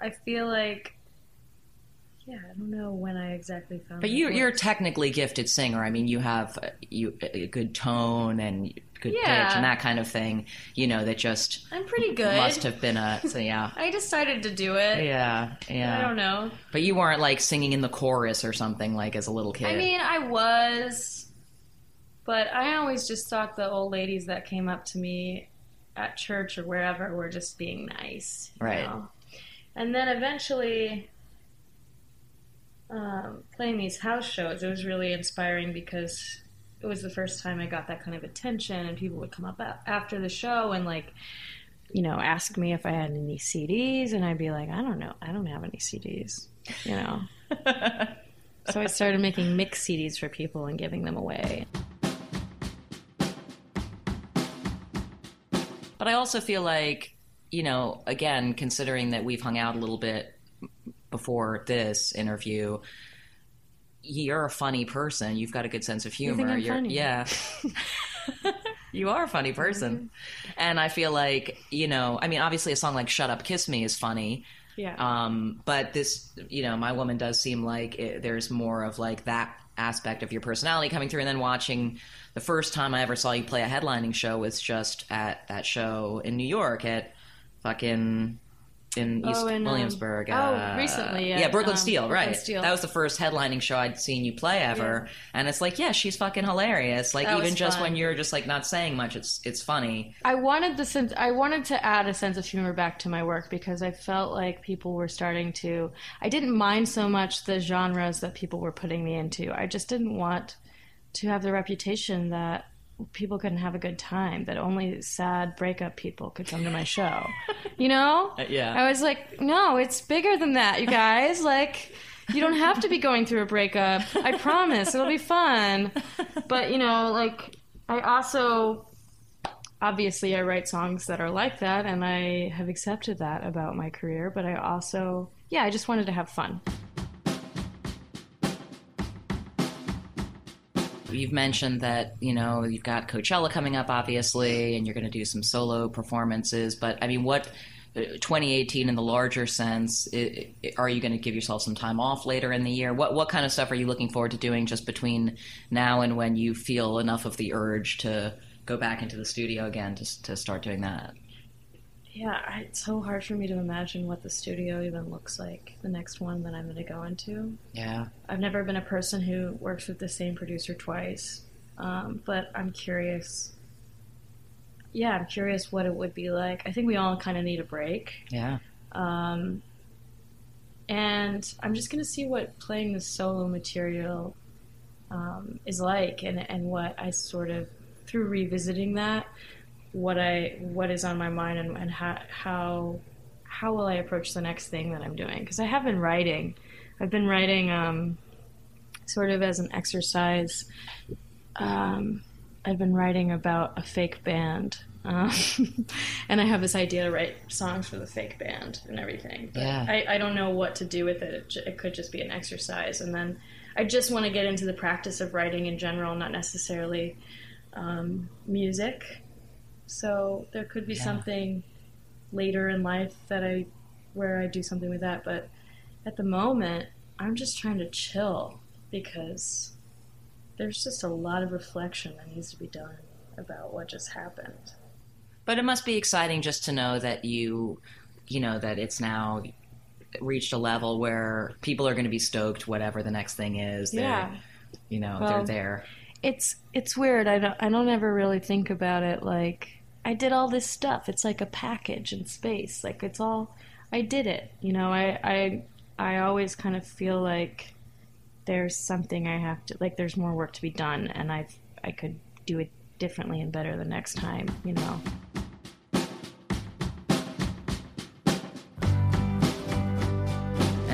I 0.00 0.10
feel 0.24 0.46
like, 0.48 0.94
yeah, 2.26 2.36
I 2.36 2.58
don't 2.58 2.70
know 2.70 2.92
when 2.92 3.16
I 3.16 3.32
exactly 3.32 3.80
found. 3.88 4.00
But 4.00 4.10
you, 4.10 4.28
you're 4.30 4.48
a 4.48 4.54
technically 4.56 5.10
gifted 5.10 5.48
singer. 5.48 5.82
I 5.84 5.90
mean, 5.90 6.08
you 6.08 6.18
have 6.20 6.58
uh, 6.62 6.68
you 6.90 7.14
a 7.22 7.46
good 7.46 7.74
tone 7.74 8.38
and 8.38 8.72
good 9.00 9.14
Yeah. 9.14 9.46
pitch 9.48 9.56
and 9.56 9.64
that 9.64 9.80
kind 9.80 9.98
of 9.98 10.06
thing. 10.08 10.46
You 10.74 10.86
know 10.86 11.04
that 11.04 11.18
just 11.18 11.66
I'm 11.72 11.84
pretty 11.86 12.14
good. 12.14 12.36
must 12.36 12.62
have 12.64 12.80
been 12.80 12.96
a 12.96 13.20
so 13.26 13.38
yeah. 13.38 13.70
I 13.76 13.90
decided 13.90 14.42
to 14.44 14.50
do 14.54 14.76
it. 14.76 15.04
Yeah, 15.04 15.54
yeah. 15.68 15.98
I 15.98 16.02
don't 16.02 16.16
know. 16.16 16.50
But 16.72 16.82
you 16.82 16.94
weren't 16.94 17.20
like 17.20 17.40
singing 17.40 17.72
in 17.72 17.80
the 17.80 17.88
chorus 17.88 18.44
or 18.44 18.52
something 18.52 18.94
like 18.94 19.16
as 19.16 19.26
a 19.26 19.32
little 19.32 19.52
kid. 19.52 19.66
I 19.68 19.76
mean, 19.76 20.00
I 20.00 20.18
was, 20.18 21.28
but 22.24 22.48
I 22.52 22.76
always 22.76 23.06
just 23.08 23.28
thought 23.30 23.56
the 23.56 23.70
old 23.70 23.92
ladies 23.92 24.26
that 24.26 24.44
came 24.46 24.68
up 24.68 24.84
to 24.86 24.98
me 24.98 25.48
at 25.96 26.16
church 26.16 26.58
or 26.58 26.64
wherever 26.64 27.14
were 27.16 27.28
just 27.28 27.58
being 27.58 27.86
nice. 27.86 28.52
you 28.60 28.66
Right. 28.66 28.84
know? 28.84 29.08
And 29.74 29.94
then 29.94 30.08
eventually, 30.08 31.08
um, 32.90 33.44
playing 33.54 33.78
these 33.78 33.98
house 33.98 34.24
shows, 34.24 34.62
it 34.62 34.68
was 34.68 34.84
really 34.84 35.12
inspiring 35.12 35.72
because 35.72 36.40
it 36.80 36.86
was 36.86 37.02
the 37.02 37.10
first 37.10 37.42
time 37.42 37.60
I 37.60 37.66
got 37.66 37.88
that 37.88 38.02
kind 38.02 38.16
of 38.16 38.24
attention, 38.24 38.86
and 38.86 38.96
people 38.96 39.18
would 39.18 39.32
come 39.32 39.44
up 39.44 39.60
after 39.86 40.18
the 40.18 40.28
show 40.28 40.72
and 40.72 40.84
like. 40.84 41.12
You 41.90 42.02
know, 42.02 42.20
ask 42.20 42.58
me 42.58 42.74
if 42.74 42.84
I 42.84 42.90
had 42.90 43.12
any 43.12 43.38
CDs, 43.38 44.12
and 44.12 44.22
I'd 44.22 44.36
be 44.36 44.50
like, 44.50 44.68
I 44.68 44.82
don't 44.82 44.98
know, 44.98 45.14
I 45.22 45.32
don't 45.32 45.46
have 45.46 45.64
any 45.64 45.78
CDs. 45.78 46.48
You 46.84 46.96
know, 46.96 47.20
so 48.70 48.82
I 48.82 48.86
started 48.88 49.22
making 49.22 49.56
mix 49.56 49.86
CDs 49.86 50.18
for 50.18 50.28
people 50.28 50.66
and 50.66 50.78
giving 50.78 51.02
them 51.02 51.16
away. 51.16 51.64
But 55.98 56.08
I 56.08 56.12
also 56.12 56.40
feel 56.40 56.62
like, 56.62 57.14
you 57.50 57.62
know, 57.62 58.02
again, 58.06 58.54
considering 58.54 59.10
that 59.10 59.24
we've 59.24 59.40
hung 59.40 59.58
out 59.58 59.74
a 59.74 59.78
little 59.78 59.98
bit 59.98 60.38
before 61.10 61.64
this 61.66 62.12
interview, 62.12 62.78
you're 64.02 64.44
a 64.44 64.50
funny 64.50 64.84
person. 64.84 65.36
You've 65.36 65.52
got 65.52 65.64
a 65.64 65.68
good 65.68 65.84
sense 65.84 66.06
of 66.06 66.12
humor. 66.12 66.56
you're, 66.56 66.74
funny? 66.74 66.94
Yeah. 66.94 67.26
you 68.92 69.10
are 69.10 69.24
a 69.24 69.28
funny 69.28 69.52
person. 69.52 70.10
And 70.56 70.78
I 70.78 70.88
feel 70.88 71.12
like, 71.12 71.58
you 71.70 71.88
know, 71.88 72.18
I 72.20 72.28
mean, 72.28 72.40
obviously 72.40 72.72
a 72.72 72.76
song 72.76 72.94
like 72.94 73.08
Shut 73.08 73.30
Up, 73.30 73.44
Kiss 73.44 73.68
Me 73.68 73.84
is 73.84 73.96
funny. 73.96 74.44
Yeah. 74.76 74.94
Um, 74.96 75.60
but 75.64 75.92
this, 75.92 76.30
you 76.48 76.62
know, 76.62 76.76
my 76.76 76.92
woman 76.92 77.18
does 77.18 77.40
seem 77.40 77.64
like 77.64 77.98
it, 77.98 78.22
there's 78.22 78.50
more 78.50 78.84
of 78.84 78.98
like 78.98 79.24
that 79.24 79.56
aspect 79.76 80.22
of 80.22 80.32
your 80.32 80.40
personality 80.40 80.88
coming 80.88 81.08
through. 81.08 81.20
And 81.20 81.28
then 81.28 81.40
watching 81.40 81.98
the 82.34 82.40
first 82.40 82.74
time 82.74 82.94
I 82.94 83.02
ever 83.02 83.16
saw 83.16 83.32
you 83.32 83.44
play 83.44 83.62
a 83.62 83.66
headlining 83.66 84.14
show 84.14 84.38
was 84.38 84.60
just 84.60 85.04
at 85.10 85.46
that 85.48 85.66
show 85.66 86.20
in 86.24 86.36
New 86.36 86.46
York 86.46 86.84
at 86.84 87.12
fucking 87.62 88.38
in 88.98 89.26
East 89.26 89.40
Oh, 89.42 89.46
in, 89.46 89.66
um, 89.66 89.72
Williamsburg. 89.72 90.28
oh, 90.30 90.34
uh, 90.34 90.74
recently 90.76 91.30
yeah, 91.30 91.40
at, 91.40 91.52
Brooklyn 91.52 91.74
um, 91.74 91.78
Steel, 91.78 92.08
Brooklyn 92.08 92.28
right? 92.28 92.36
Steel. 92.36 92.62
That 92.62 92.70
was 92.72 92.82
the 92.82 92.88
first 92.88 93.18
headlining 93.18 93.62
show 93.62 93.76
I'd 93.78 93.98
seen 93.98 94.24
you 94.24 94.32
play 94.34 94.58
ever, 94.58 95.08
and 95.32 95.48
it's 95.48 95.60
like, 95.60 95.78
yeah, 95.78 95.92
she's 95.92 96.16
fucking 96.16 96.44
hilarious. 96.44 97.14
Like 97.14 97.26
That 97.26 97.38
even 97.38 97.54
just 97.54 97.80
when 97.80 97.96
you're 97.96 98.14
just 98.14 98.32
like 98.32 98.46
not 98.46 98.66
saying 98.66 98.96
much, 98.96 99.16
it's 99.16 99.40
it's 99.44 99.62
funny. 99.62 100.14
I 100.24 100.34
wanted 100.34 100.76
the 100.76 100.84
sense. 100.84 101.12
I 101.16 101.30
wanted 101.30 101.64
to 101.66 101.84
add 101.84 102.08
a 102.08 102.14
sense 102.14 102.36
of 102.36 102.44
humor 102.44 102.72
back 102.72 102.98
to 103.00 103.08
my 103.08 103.22
work 103.22 103.48
because 103.50 103.82
I 103.82 103.90
felt 103.92 104.32
like 104.32 104.62
people 104.62 104.92
were 104.94 105.08
starting 105.08 105.52
to. 105.54 105.90
I 106.20 106.28
didn't 106.28 106.56
mind 106.56 106.88
so 106.88 107.08
much 107.08 107.44
the 107.44 107.60
genres 107.60 108.20
that 108.20 108.34
people 108.34 108.58
were 108.60 108.72
putting 108.72 109.04
me 109.04 109.14
into. 109.14 109.52
I 109.52 109.66
just 109.66 109.88
didn't 109.88 110.16
want 110.16 110.56
to 111.14 111.28
have 111.28 111.42
the 111.42 111.52
reputation 111.52 112.30
that 112.30 112.66
people 113.12 113.38
couldn't 113.38 113.58
have 113.58 113.74
a 113.74 113.78
good 113.78 113.98
time. 113.98 114.44
That 114.44 114.58
only 114.58 115.02
sad 115.02 115.56
breakup 115.56 115.96
people 115.96 116.30
could 116.30 116.46
come 116.46 116.64
to 116.64 116.70
my 116.70 116.84
show. 116.84 117.26
You 117.76 117.88
know? 117.88 118.34
Uh, 118.38 118.44
yeah. 118.48 118.72
I 118.74 118.88
was 118.88 119.02
like, 119.02 119.40
no, 119.40 119.76
it's 119.76 120.00
bigger 120.00 120.36
than 120.36 120.54
that, 120.54 120.80
you 120.80 120.86
guys. 120.86 121.42
Like. 121.42 121.92
You 122.32 122.42
don't 122.42 122.58
have 122.58 122.80
to 122.80 122.90
be 122.90 122.98
going 122.98 123.24
through 123.24 123.40
a 123.40 123.46
breakup. 123.46 124.02
I 124.14 124.36
promise. 124.36 124.94
It'll 124.94 125.08
be 125.08 125.16
fun. 125.16 125.90
But, 126.46 126.70
you 126.70 126.76
know, 126.76 127.10
like, 127.10 127.56
I 127.88 128.00
also 128.00 128.86
obviously 129.80 130.36
I 130.36 130.42
write 130.42 130.68
songs 130.68 131.06
that 131.06 131.20
are 131.20 131.30
like 131.30 131.60
that 131.60 131.86
and 131.86 132.04
I 132.04 132.48
have 132.48 132.68
accepted 132.68 133.18
that 133.18 133.46
about 133.46 133.76
my 133.76 133.90
career, 133.90 134.30
but 134.30 134.44
I 134.44 134.56
also 134.56 135.30
yeah, 135.50 135.62
I 135.62 135.70
just 135.70 135.88
wanted 135.88 136.06
to 136.06 136.12
have 136.12 136.28
fun. 136.28 136.60
You've 141.18 141.32
mentioned 141.32 141.80
that 141.80 142.16
you 142.20 142.34
know 142.34 142.64
you've 142.64 142.82
got 142.82 143.08
Coachella 143.08 143.50
coming 143.50 143.76
up, 143.76 143.90
obviously, 143.90 144.76
and 144.76 144.86
you're 144.86 144.94
going 144.94 145.04
to 145.04 145.10
do 145.10 145.24
some 145.24 145.42
solo 145.42 145.88
performances. 145.88 146.76
But 146.76 146.98
I 147.02 147.06
mean, 147.06 147.24
what 147.24 147.48
uh, 147.96 148.00
2018 148.00 148.88
in 148.88 148.94
the 148.94 149.02
larger 149.02 149.46
sense? 149.46 150.08
i 150.14 150.52
i 150.64 150.72
are 150.76 150.88
you 150.88 151.00
going 151.00 151.12
to 151.12 151.18
give 151.18 151.34
yourself 151.34 151.62
some 151.62 151.74
time 151.74 152.00
off 152.00 152.26
later 152.26 152.52
in 152.52 152.64
the 152.64 152.70
year? 152.70 152.92
What 152.92 153.14
what 153.14 153.28
kind 153.28 153.44
of 153.44 153.52
stuff 153.52 153.70
are 153.70 153.74
you 153.74 153.86
looking 153.86 154.10
forward 154.10 154.30
to 154.32 154.38
doing 154.38 154.66
just 154.66 154.86
between 154.86 155.36
now 155.70 156.00
and 156.02 156.16
when 156.16 156.36
you 156.36 156.54
feel 156.54 156.98
enough 156.98 157.24
of 157.24 157.36
the 157.36 157.54
urge 157.54 157.98
to 157.98 158.34
go 158.66 158.76
back 158.76 159.02
into 159.02 159.16
the 159.16 159.24
studio 159.24 159.66
again 159.66 159.94
to 159.96 160.22
to 160.22 160.36
start 160.36 160.62
doing 160.62 160.82
that? 160.82 161.14
Yeah, 162.18 162.40
it's 162.58 162.84
so 162.84 163.00
hard 163.00 163.24
for 163.24 163.34
me 163.34 163.46
to 163.46 163.54
imagine 163.54 164.08
what 164.08 164.24
the 164.24 164.30
studio 164.30 164.82
even 164.82 165.08
looks 165.08 165.38
like, 165.38 165.76
the 165.82 165.88
next 165.88 166.20
one 166.20 166.42
that 166.42 166.52
I'm 166.52 166.64
going 166.64 166.74
to 166.74 166.82
go 166.82 167.04
into. 167.04 167.56
Yeah, 167.72 168.06
I've 168.28 168.40
never 168.40 168.64
been 168.64 168.74
a 168.74 168.80
person 168.80 169.20
who 169.20 169.52
works 169.60 169.86
with 169.86 170.00
the 170.00 170.08
same 170.08 170.34
producer 170.34 170.74
twice, 170.74 171.42
um, 171.78 172.20
but 172.26 172.50
I'm 172.56 172.72
curious. 172.72 173.52
yeah, 174.92 175.10
I'm 175.10 175.26
curious 175.26 175.70
what 175.70 175.86
it 175.86 175.94
would 175.94 176.12
be 176.12 176.30
like. 176.30 176.62
I 176.66 176.72
think 176.72 176.88
we 176.88 176.96
all 176.96 177.16
kind 177.16 177.38
of 177.38 177.44
need 177.44 177.60
a 177.60 177.64
break. 177.64 178.12
Yeah. 178.30 178.58
Um, 178.90 179.62
and 180.88 181.54
I'm 181.62 181.74
just 181.74 181.88
going 181.88 182.02
to 182.02 182.08
see 182.10 182.26
what 182.26 182.58
playing 182.58 182.94
the 182.94 183.00
solo 183.00 183.46
material 183.46 184.34
um, 185.12 185.60
is 185.66 185.80
like, 185.80 186.24
and 186.24 186.50
and 186.50 186.64
what 186.64 186.96
I 186.98 187.10
sort 187.10 187.50
of 187.50 187.68
through 188.06 188.24
revisiting 188.24 188.94
that, 188.94 189.26
what 189.92 190.18
I 190.18 190.58
what 190.60 190.90
is 190.90 191.04
on 191.04 191.18
my 191.18 191.28
mind, 191.28 191.58
and, 191.58 191.76
and 191.76 191.90
how 191.90 192.18
how 192.28 193.00
how 193.44 193.72
will 193.74 193.86
I 193.86 193.94
approach 193.94 194.34
the 194.34 194.40
next 194.40 194.68
thing 194.68 194.92
that 194.92 195.02
I'm 195.02 195.16
doing? 195.16 195.40
Because 195.40 195.58
I 195.58 195.64
have 195.64 195.84
been 195.84 195.98
writing, 195.98 196.54
I've 197.00 197.10
been 197.10 197.26
writing 197.26 197.70
um, 197.70 198.18
sort 199.06 199.30
of 199.30 199.42
as 199.42 199.58
an 199.58 199.72
exercise. 199.72 200.64
Um, 201.56 202.22
I've 202.64 202.78
been 202.78 202.94
writing 202.94 203.32
about 203.32 203.78
a 203.78 203.82
fake 203.82 204.22
band. 204.24 204.78
Um, 205.04 205.32
and 206.28 206.40
I 206.40 206.44
have 206.44 206.60
this 206.60 206.74
idea 206.74 207.04
to 207.04 207.10
write 207.10 207.36
songs 207.48 207.88
for 207.88 207.96
the 207.96 208.06
fake 208.06 208.38
band 208.38 208.80
and 208.88 209.00
everything. 209.00 209.50
But 209.54 209.62
Yeah. 209.62 209.86
I, 209.88 210.14
I 210.14 210.18
don't 210.18 210.34
know 210.34 210.50
what 210.50 210.76
to 210.76 210.84
do 210.84 211.04
with 211.04 211.22
it. 211.22 211.56
It, 211.56 211.66
it 211.66 211.78
could 211.78 211.94
just 211.94 212.12
be 212.12 212.20
an 212.20 212.30
exercise. 212.30 213.00
And 213.00 213.14
then 213.14 213.40
I 213.76 213.84
just 213.84 214.10
want 214.10 214.26
to 214.26 214.30
get 214.30 214.44
into 214.44 214.66
the 214.66 214.72
practice 214.72 215.20
of 215.20 215.34
writing 215.34 215.66
in 215.66 215.78
general, 215.78 216.14
not 216.14 216.30
necessarily 216.30 217.16
um, 217.72 218.28
music. 218.46 219.02
So 219.88 220.46
there 220.52 220.64
could 220.64 220.86
be 220.86 220.94
something 220.94 221.62
later 222.32 222.68
in 222.68 222.82
life 222.82 223.14
that 223.28 223.42
I, 223.42 223.66
where 224.14 224.40
I 224.40 224.46
do 224.46 224.62
something 224.62 224.90
with 224.90 225.00
that. 225.00 225.24
But 225.24 225.48
at 226.06 226.16
the 226.16 226.22
moment, 226.22 226.86
I'm 227.18 227.34
just 227.34 227.58
trying 227.58 227.78
to 227.78 227.88
chill 227.90 228.60
because 228.90 229.72
there's 230.58 230.84
just 230.84 231.02
a 231.02 231.08
lot 231.08 231.42
of 231.42 231.52
reflection 231.52 232.16
that 232.16 232.28
needs 232.28 232.50
to 232.50 232.58
be 232.58 232.66
done 232.66 232.98
about 233.36 233.72
what 233.72 233.88
just 233.88 234.12
happened. 234.12 234.72
But 235.44 235.58
it 235.58 235.64
must 235.64 235.84
be 235.84 235.96
exciting 235.96 236.42
just 236.42 236.64
to 236.64 236.72
know 236.72 236.98
that 236.98 237.24
you, 237.24 237.80
you 238.26 238.40
know, 238.40 238.58
that 238.58 238.78
it's 238.78 239.00
now 239.00 239.42
reached 240.20 240.52
a 240.52 240.58
level 240.58 240.98
where 240.98 241.52
people 241.62 241.88
are 241.88 241.94
going 241.94 242.04
to 242.04 242.10
be 242.10 242.18
stoked, 242.18 242.68
whatever 242.68 243.02
the 243.02 243.10
next 243.10 243.34
thing 243.34 243.58
is. 243.58 243.90
They're, 243.90 244.02
Yeah. 244.02 244.36
You 244.90 245.00
know, 245.00 245.18
Well, 245.20 245.30
they're 245.30 245.46
there. 245.46 245.84
It's 246.22 246.56
it's 246.74 246.96
weird. 246.96 247.26
I 247.26 247.38
don't 247.38 247.54
I 247.60 247.68
don't 247.68 247.88
ever 247.88 248.12
really 248.12 248.40
think 248.40 248.70
about 248.70 249.02
it 249.02 249.22
like 249.22 249.77
I 250.04 250.14
did 250.14 250.32
all 250.32 250.48
this 250.48 250.66
stuff. 250.66 251.08
It's 251.08 251.24
like 251.24 251.40
a 251.40 251.46
package 251.46 252.12
in 252.12 252.26
space. 252.26 252.82
Like 252.84 253.02
it's 253.02 253.20
all 253.20 253.54
I 253.92 254.02
did 254.02 254.26
it. 254.26 254.52
You 254.60 254.72
know, 254.72 254.92
I 254.92 255.18
I 255.22 255.62
I 255.98 256.18
always 256.18 256.54
kind 256.54 256.76
of 256.76 256.86
feel 256.86 257.20
like 257.20 257.74
there's 258.44 258.76
something 258.76 259.26
I 259.28 259.38
have 259.38 259.64
to 259.66 259.76
like 259.80 259.96
there's 259.96 260.16
more 260.16 260.34
work 260.34 260.52
to 260.54 260.62
be 260.62 260.70
done 260.70 261.08
and 261.08 261.30
I 261.30 261.46
I 261.84 261.92
could 261.92 262.18
do 262.46 262.58
it 262.58 262.70
differently 262.98 263.40
and 263.40 263.52
better 263.52 263.76
the 263.76 263.84
next 263.84 264.14
time, 264.14 264.48
you 264.64 264.72
know. 264.72 265.00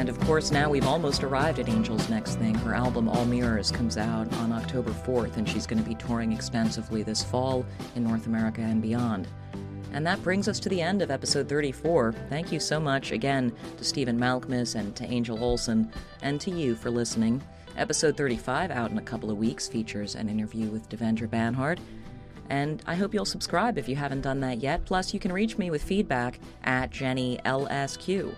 And 0.04 0.10
of 0.10 0.20
course, 0.26 0.50
now 0.50 0.68
we've 0.68 0.86
almost 0.86 1.24
arrived 1.24 1.58
at 1.58 1.66
Angel's 1.66 2.10
next 2.10 2.34
thing. 2.34 2.54
Her 2.56 2.74
album 2.74 3.08
All 3.08 3.24
Mirrors 3.24 3.70
comes 3.70 3.96
out 3.96 4.30
on 4.34 4.52
October 4.52 4.90
4th, 4.90 5.38
and 5.38 5.48
she's 5.48 5.66
going 5.66 5.82
to 5.82 5.88
be 5.88 5.94
touring 5.94 6.30
extensively 6.30 7.02
this 7.02 7.24
fall 7.24 7.64
in 7.96 8.04
North 8.04 8.26
America 8.26 8.60
and 8.60 8.82
beyond. 8.82 9.26
And 9.94 10.06
that 10.06 10.22
brings 10.22 10.46
us 10.46 10.60
to 10.60 10.68
the 10.68 10.82
end 10.82 11.00
of 11.00 11.10
episode 11.10 11.48
34. 11.48 12.12
Thank 12.28 12.52
you 12.52 12.60
so 12.60 12.78
much 12.78 13.12
again 13.12 13.50
to 13.78 13.82
Stephen 13.82 14.18
Malkmus 14.18 14.74
and 14.74 14.94
to 14.94 15.06
Angel 15.06 15.42
Olsen, 15.42 15.90
and 16.20 16.38
to 16.42 16.50
you 16.50 16.74
for 16.74 16.90
listening. 16.90 17.42
Episode 17.78 18.14
35, 18.14 18.72
out 18.72 18.90
in 18.90 18.98
a 18.98 19.02
couple 19.02 19.30
of 19.30 19.38
weeks, 19.38 19.68
features 19.68 20.16
an 20.16 20.28
interview 20.28 20.68
with 20.68 20.86
Devendra 20.90 21.28
Banhart. 21.28 21.78
And 22.50 22.82
I 22.86 22.94
hope 22.94 23.14
you'll 23.14 23.24
subscribe 23.24 23.78
if 23.78 23.88
you 23.88 23.96
haven't 23.96 24.20
done 24.20 24.40
that 24.40 24.58
yet. 24.58 24.84
Plus, 24.84 25.14
you 25.14 25.18
can 25.18 25.32
reach 25.32 25.56
me 25.56 25.70
with 25.70 25.82
feedback 25.82 26.40
at 26.64 26.90
Jenny 26.90 27.40
Eliscu. 27.46 28.34